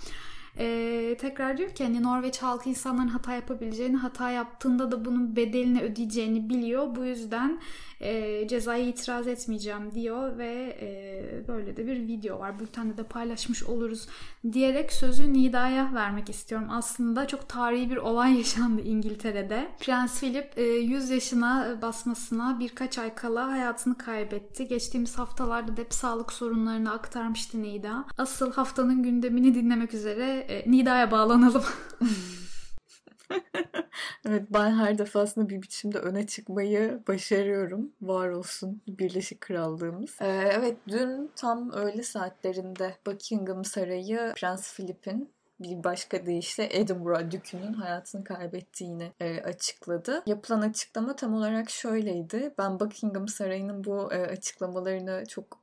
Ee, 0.59 1.17
tekrar 1.21 1.57
diyor 1.57 1.71
ki 1.71 1.85
hani 1.85 2.03
Norveç 2.03 2.39
halkı 2.39 2.69
insanların 2.69 3.09
hata 3.09 3.35
yapabileceğini, 3.35 3.97
hata 3.97 4.31
yaptığında 4.31 4.93
da 4.93 5.05
bunun 5.05 5.37
bedelini 5.37 5.83
ödeyeceğini 5.83 6.49
biliyor. 6.49 6.97
Bu 6.97 7.05
yüzden 7.05 7.61
e, 8.01 8.49
cezaya 8.49 8.85
itiraz 8.85 9.29
etmeyeceğim 9.29 9.95
diyor 9.95 10.39
ve 10.39 10.77
e, 10.81 11.49
böyle 11.49 11.77
de 11.77 11.87
bir 11.87 11.97
video 12.09 12.39
var. 12.39 12.61
Bültende 12.61 12.97
de 12.97 13.03
paylaşmış 13.03 13.63
oluruz 13.63 14.09
diyerek 14.53 14.93
sözü 14.93 15.33
Nida'ya 15.33 15.91
vermek 15.95 16.31
istiyorum. 16.31 16.69
Aslında 16.71 17.27
çok 17.27 17.49
tarihi 17.49 17.91
bir 17.91 17.97
olay 17.97 18.37
yaşandı 18.39 18.83
İngiltere'de. 18.83 19.69
Prens 19.81 20.21
Philip 20.21 20.59
e, 20.59 20.63
100 20.63 21.11
yaşına 21.11 21.79
basmasına 21.83 22.61
birkaç 22.61 22.99
ay 22.99 23.15
kala 23.15 23.51
hayatını 23.51 23.99
kaybetti. 23.99 24.69
Geçtiğimiz 24.69 25.19
haftalarda 25.19 25.77
da 25.77 25.81
hep 25.81 25.95
sağlık 25.95 26.33
sorunlarını 26.33 26.93
aktarmıştı 26.93 27.63
Nida. 27.63 28.05
Asıl 28.19 28.53
haftanın 28.53 29.03
gündemini 29.03 29.55
dinlemek 29.55 29.95
üzere 29.95 30.46
e, 30.49 30.71
Nida'ya 30.71 31.11
bağlanalım. 31.11 31.65
evet 34.29 34.43
ben 34.51 34.71
her 34.71 34.99
defasında 34.99 35.49
bir 35.49 35.63
biçimde 35.63 35.99
öne 35.99 36.27
çıkmayı 36.27 37.03
başarıyorum. 37.09 37.93
Var 38.03 38.29
olsun 38.29 38.83
Birleşik 38.89 39.41
Krallığımız. 39.41 40.17
Ee, 40.21 40.27
evet 40.27 40.77
dün 40.89 41.31
tam 41.37 41.71
öğle 41.73 42.03
saatlerinde 42.03 42.95
Buckingham 43.07 43.65
Sarayı 43.65 44.33
Prens 44.37 44.77
Philip'in 44.77 45.31
bir 45.61 45.85
başka 45.85 46.27
deyişle 46.27 46.69
Edinburgh 46.73 47.31
Dükü'nün 47.31 47.73
hayatını 47.73 48.25
kaybettiğini 48.25 49.13
e, 49.21 49.41
açıkladı. 49.41 50.23
Yapılan 50.27 50.61
açıklama 50.61 51.17
tam 51.17 51.35
olarak 51.35 51.71
şöyleydi. 51.71 52.55
Ben 52.59 52.81
Buckingham 52.81 53.29
Sarayı'nın 53.29 53.85
bu 53.85 54.13
e, 54.13 54.27
açıklamalarını 54.27 55.25
çok 55.29 55.61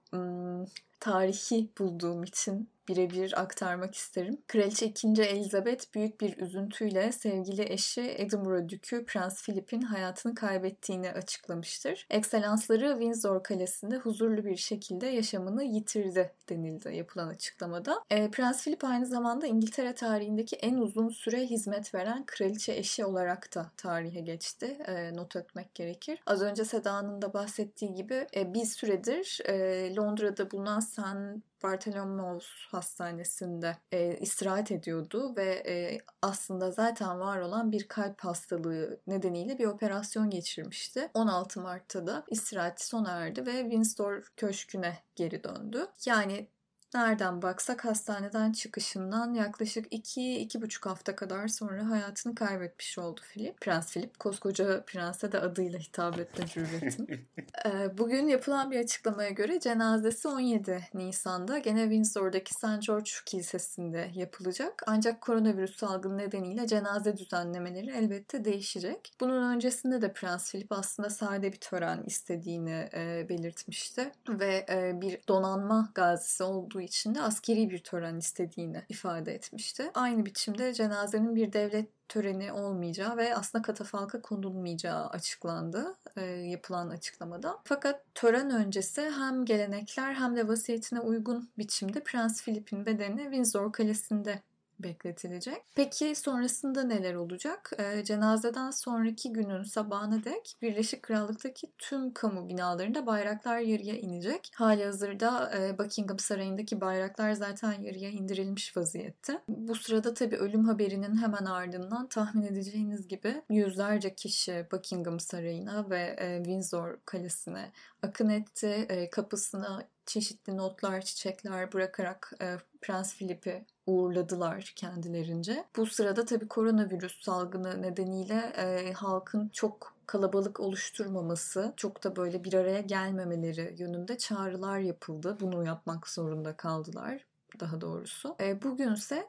tarihi 1.03 1.69
bulduğum 1.79 2.23
için 2.23 2.69
birebir 2.87 3.41
aktarmak 3.41 3.95
isterim. 3.95 4.37
Kraliçe 4.47 4.85
2. 4.85 5.07
Elizabeth 5.07 5.95
büyük 5.95 6.21
bir 6.21 6.37
üzüntüyle 6.37 7.11
sevgili 7.11 7.73
eşi 7.73 8.15
Edinburgh 8.17 8.69
Dükü 8.69 9.05
Prens 9.05 9.43
Philip'in 9.43 9.81
hayatını 9.81 10.35
kaybettiğini 10.35 11.11
açıklamıştır. 11.11 12.07
Ekselansları 12.09 12.91
Windsor 12.91 13.43
Kalesi'nde 13.43 13.97
huzurlu 13.97 14.45
bir 14.45 14.57
şekilde 14.57 15.07
yaşamını 15.07 15.63
yitirdi 15.63 16.31
denildi 16.49 16.95
yapılan 16.95 17.27
açıklamada. 17.27 18.03
E, 18.09 18.31
Prens 18.31 18.63
Philip 18.63 18.83
aynı 18.83 19.05
zamanda 19.05 19.47
İngiltere 19.47 19.95
tarihindeki 19.95 20.55
en 20.55 20.75
uzun 20.75 21.09
süre 21.09 21.45
hizmet 21.45 21.95
veren 21.95 22.23
kraliçe 22.25 22.73
eşi 22.73 23.05
olarak 23.05 23.55
da 23.55 23.71
tarihe 23.77 24.21
geçti. 24.21 24.65
E, 24.87 25.15
not 25.15 25.35
etmek 25.35 25.75
gerekir. 25.75 26.19
Az 26.25 26.41
önce 26.41 26.65
Seda'nın 26.65 27.21
da 27.21 27.33
bahsettiği 27.33 27.93
gibi 27.93 28.27
e, 28.35 28.53
bir 28.53 28.65
süredir 28.65 29.39
e, 29.45 29.95
Londra'da 29.95 30.51
bulunan 30.51 30.79
St. 30.93 31.43
Bartholomew's 31.63 32.45
Hastanesi'nde 32.71 33.77
e, 33.91 34.17
istirahat 34.17 34.71
ediyordu 34.71 35.33
ve 35.37 35.63
e, 35.67 35.97
aslında 36.21 36.71
zaten 36.71 37.19
var 37.19 37.39
olan 37.39 37.71
bir 37.71 37.87
kalp 37.87 38.19
hastalığı 38.19 38.99
nedeniyle 39.07 39.59
bir 39.59 39.65
operasyon 39.65 40.29
geçirmişti. 40.29 41.09
16 41.13 41.61
Mart'ta 41.61 42.07
da 42.07 42.23
istirahati 42.29 42.87
sona 42.87 43.11
erdi 43.11 43.45
ve 43.45 43.61
Windsor 43.61 44.31
Köşkü'ne 44.37 44.97
geri 45.15 45.43
döndü. 45.43 45.87
Yani 46.05 46.47
Nereden 46.95 47.41
baksak 47.41 47.85
hastaneden 47.85 48.51
çıkışından 48.51 49.33
yaklaşık 49.33 49.93
2-2,5 49.93 50.89
hafta 50.89 51.15
kadar 51.15 51.47
sonra 51.47 51.89
hayatını 51.89 52.35
kaybetmiş 52.35 52.97
oldu 52.97 53.21
Philip. 53.33 53.61
Prens 53.61 53.93
Philip. 53.93 54.19
Koskoca 54.19 54.83
prense 54.85 55.31
de 55.31 55.39
adıyla 55.39 55.79
hitap 55.79 56.19
etme 56.19 56.47
cüretim. 56.47 57.07
Bugün 57.97 58.27
yapılan 58.27 58.71
bir 58.71 58.79
açıklamaya 58.79 59.29
göre 59.29 59.59
cenazesi 59.59 60.27
17 60.27 60.79
Nisan'da 60.93 61.57
gene 61.57 61.83
Windsor'daki 61.83 62.53
St. 62.53 62.87
George 62.87 63.11
Kilisesi'nde 63.25 64.11
yapılacak. 64.15 64.83
Ancak 64.87 65.21
koronavirüs 65.21 65.77
salgını 65.77 66.17
nedeniyle 66.17 66.67
cenaze 66.67 67.17
düzenlemeleri 67.17 67.89
elbette 67.89 68.45
değişecek. 68.45 69.11
Bunun 69.19 69.53
öncesinde 69.55 70.01
de 70.01 70.13
Prens 70.13 70.51
Philip 70.51 70.71
aslında 70.71 71.09
sade 71.09 71.53
bir 71.53 71.59
tören 71.59 72.03
istediğini 72.05 72.89
belirtmişti. 73.29 74.11
Ve 74.29 74.65
bir 75.01 75.19
donanma 75.27 75.91
gazisi 75.95 76.43
olduğu 76.43 76.82
için 76.83 77.15
de 77.15 77.21
askeri 77.21 77.69
bir 77.69 77.79
tören 77.79 78.17
istediğini 78.17 78.83
ifade 78.89 79.33
etmişti. 79.33 79.91
Aynı 79.93 80.25
biçimde 80.25 80.73
cenazenin 80.73 81.35
bir 81.35 81.53
devlet 81.53 81.89
töreni 82.09 82.51
olmayacağı 82.51 83.17
ve 83.17 83.35
aslında 83.35 83.61
katafalka 83.61 84.21
konulmayacağı 84.21 85.07
açıklandı 85.07 85.95
e, 86.15 86.25
yapılan 86.25 86.89
açıklamada. 86.89 87.59
Fakat 87.63 88.01
tören 88.15 88.49
öncesi 88.49 89.01
hem 89.01 89.45
gelenekler 89.45 90.13
hem 90.13 90.35
de 90.35 90.47
vasiyetine 90.47 90.99
uygun 90.99 91.49
biçimde 91.57 92.03
Prens 92.03 92.43
Philip'in 92.43 92.85
bedeni 92.85 93.23
Windsor 93.23 93.71
Kalesi'nde 93.71 94.41
bekletilecek. 94.83 95.61
Peki 95.75 96.15
sonrasında 96.15 96.83
neler 96.83 97.15
olacak? 97.15 97.71
E, 97.77 98.03
cenazeden 98.03 98.71
sonraki 98.71 99.33
günün 99.33 99.63
sabahına 99.63 100.23
dek 100.23 100.57
Birleşik 100.61 101.03
Krallık'taki 101.03 101.67
tüm 101.77 102.13
kamu 102.13 102.49
binalarında 102.49 103.05
bayraklar 103.05 103.59
yarıya 103.59 103.95
inecek. 103.95 104.51
Hali 104.55 104.85
hazırda 104.85 105.51
e, 105.57 105.77
Buckingham 105.77 106.19
Sarayı'ndaki 106.19 106.81
bayraklar 106.81 107.33
zaten 107.33 107.81
yarıya 107.81 108.09
indirilmiş 108.09 108.77
vaziyette. 108.77 109.41
Bu 109.47 109.75
sırada 109.75 110.13
tabii 110.13 110.37
ölüm 110.37 110.65
haberinin 110.65 111.21
hemen 111.21 111.45
ardından 111.45 112.07
tahmin 112.07 112.43
edeceğiniz 112.43 113.07
gibi 113.07 113.41
yüzlerce 113.49 114.15
kişi 114.15 114.67
Buckingham 114.71 115.19
Sarayı'na 115.19 115.89
ve 115.89 116.15
e, 116.19 116.37
Windsor 116.37 116.97
Kalesi'ne 117.05 117.71
akın 118.01 118.29
etti. 118.29 118.85
E, 118.89 119.09
kapısına 119.09 119.87
çeşitli 120.05 120.57
notlar, 120.57 121.01
çiçekler 121.01 121.73
bırakarak 121.73 122.33
e, 122.41 122.57
Prens 122.83 123.15
Philip'i 123.17 123.65
uğurladılar 123.85 124.73
kendilerince. 124.75 125.65
Bu 125.77 125.85
sırada 125.85 126.25
tabii 126.25 126.47
koronavirüs 126.47 127.23
salgını 127.23 127.81
nedeniyle 127.81 128.53
e, 128.57 128.93
halkın 128.93 129.49
çok 129.53 129.93
kalabalık 130.07 130.59
oluşturmaması, 130.59 131.73
çok 131.77 132.03
da 132.03 132.15
böyle 132.15 132.43
bir 132.43 132.53
araya 132.53 132.81
gelmemeleri 132.81 133.75
yönünde 133.77 134.17
çağrılar 134.17 134.79
yapıldı. 134.79 135.37
Bunu 135.39 135.65
yapmak 135.65 136.07
zorunda 136.07 136.57
kaldılar 136.57 137.25
daha 137.59 137.81
doğrusu. 137.81 138.35
E, 138.39 138.61
bugünse 138.61 139.27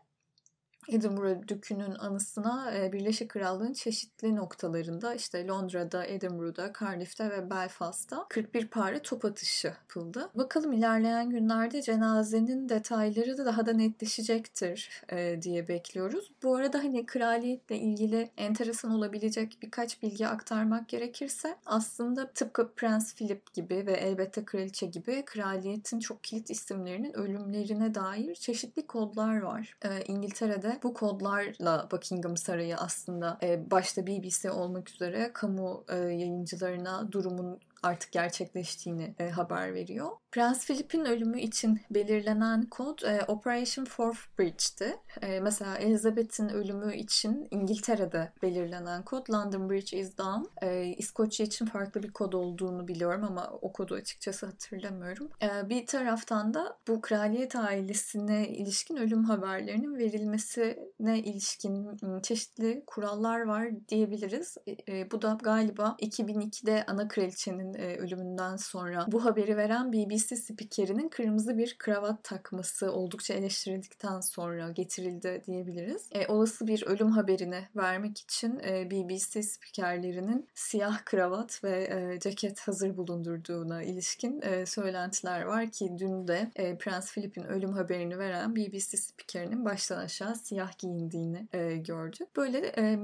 Edinburgh 0.89 1.49
Dükü'nün 1.49 1.95
anısına 1.95 2.75
e, 2.77 2.93
Birleşik 2.93 3.31
Krallığın 3.31 3.73
çeşitli 3.73 4.37
noktalarında 4.37 5.15
işte 5.15 5.47
Londra'da, 5.47 6.07
Edinburgh'da, 6.07 6.73
Cardiff'te 6.81 7.31
ve 7.31 7.51
Belfast'ta 7.51 8.27
41 8.29 8.67
pare 8.67 9.03
top 9.03 9.25
atışı 9.25 9.69
yapıldı. 9.69 10.31
Bakalım 10.35 10.73
ilerleyen 10.73 11.31
günlerde 11.31 11.83
cenazenin 11.83 12.69
detayları 12.69 13.39
da 13.39 13.47
daha 13.47 13.67
da 13.67 13.73
netleşecektir 13.73 15.03
e, 15.09 15.43
diye 15.43 15.69
bekliyoruz. 15.69 16.31
Bu 16.43 16.57
arada 16.57 16.79
hani 16.79 17.07
kraliyetle 17.07 17.79
ilgili 17.79 18.31
enteresan 18.37 18.91
olabilecek 18.91 19.59
birkaç 19.63 20.03
bilgi 20.03 20.29
aktarmak 20.29 20.89
gerekirse 20.89 21.57
aslında 21.67 22.31
tıpkı 22.31 22.73
Prens 22.77 23.15
Philip 23.15 23.53
gibi 23.55 23.87
ve 23.87 23.93
elbette 23.93 24.45
kraliçe 24.45 24.87
gibi 24.87 25.23
kraliyetin 25.25 26.01
çok 26.01 26.25
kilit 26.25 26.51
isimlerinin 26.51 27.13
ölümlerine 27.13 27.95
dair 27.95 28.35
çeşitli 28.35 28.87
kodlar 28.87 29.41
var. 29.41 29.77
E, 29.83 30.05
Bu 30.83 30.95
kodlarla 30.95 31.89
Buckingham 31.91 32.37
Sarayı 32.37 32.77
aslında 32.77 33.39
e, 33.43 33.71
başta 33.71 34.07
BBC 34.07 34.51
olmak 34.51 34.91
üzere 34.91 35.31
kamu 35.33 35.85
e, 35.89 35.97
yayıncılarına 35.97 37.13
durumun 37.13 37.61
artık 37.85 38.13
gerçekleştiğini 38.13 39.15
e, 39.19 39.31
haber 39.31 39.75
veriyor. 39.75 40.11
Prens 40.33 40.67
Philip'in 40.67 41.05
ölümü 41.05 41.41
için 41.41 41.81
belirlenen 41.91 42.67
kod 42.67 42.99
e, 43.03 43.25
Operation 43.29 43.85
Fourth 43.85 44.19
Bridge'ti. 44.39 44.97
E, 45.23 45.41
mesela 45.41 45.77
Elizabeth'in 45.77 46.49
ölümü 46.49 46.97
için 46.97 47.49
İngiltere'de 47.51 48.33
belirlenen 48.43 49.03
kod 49.03 49.31
London 49.31 49.71
Bridge 49.71 49.99
is 49.99 50.19
down. 50.19 50.67
E, 50.67 50.85
İskoçya 50.85 51.47
için 51.47 51.67
farklı 51.67 52.03
bir 52.03 52.13
kod 52.13 52.33
olduğunu 52.33 52.89
biliyorum 52.89 53.25
ama 53.25 53.59
o 53.63 53.73
kodu 53.73 53.95
açıkçası 53.95 54.47
hatırlamıyorum. 54.47 55.31
E, 55.43 55.69
bir 55.69 55.87
taraftan 55.87 56.55
da 56.55 56.79
bu 56.89 57.01
kraliyet 57.01 57.57
ailesine 57.57 58.49
ilişkin 58.49 58.97
ölüm 58.97 59.25
haberlerinin 59.25 59.99
verilmesine 59.99 61.19
ilişkin 61.19 61.99
çeşitli 62.23 62.85
kurallar 62.87 63.41
var 63.41 63.89
diyebiliriz. 63.89 64.57
E, 64.67 64.99
e, 64.99 65.11
bu 65.11 65.23
da 65.23 65.39
galiba 65.43 65.97
2002'de 66.01 66.85
ana 66.87 67.09
kraliçenin 67.09 67.74
e, 67.75 67.97
ölümünden 67.97 68.57
sonra 68.57 69.07
bu 69.09 69.25
haberi 69.25 69.57
veren 69.57 69.93
BBC 69.93 70.37
spikerinin 70.37 71.09
kırmızı 71.09 71.59
bir 71.59 71.77
kravat 71.79 72.25
takması 72.25 72.93
oldukça 72.93 73.35
eleştirildikten 73.35 74.21
sonra 74.21 74.71
getirildi 74.71 75.43
diyebiliriz. 75.47 76.09
E, 76.13 76.27
olası 76.27 76.67
bir 76.67 76.87
ölüm 76.87 77.11
haberini 77.11 77.69
vermek 77.77 78.21
için 78.21 78.61
e, 78.65 78.91
BBC 78.91 79.43
spikerlerinin 79.43 80.49
siyah 80.55 81.05
kravat 81.05 81.65
ve 81.65 81.89
e, 81.91 82.21
ceket 82.21 82.61
hazır 82.61 82.97
bulundurduğuna 82.97 83.83
ilişkin 83.83 84.43
e, 84.43 84.67
söylentiler 84.67 85.43
var 85.43 85.71
ki 85.71 85.91
dün 85.99 86.29
de 86.29 86.51
e, 86.57 86.79
Prens 86.79 87.15
Philip'in 87.15 87.45
ölüm 87.45 87.73
haberini 87.73 88.19
veren 88.19 88.57
BBC 88.57 88.97
spikerinin 88.97 89.65
baştan 89.65 89.99
aşağı 89.99 90.37
siyah 90.37 90.79
giyindiğini 90.79 91.49
e, 91.53 91.77
gördük. 91.77 92.37
Böyle 92.37 92.59
e, 92.59 92.99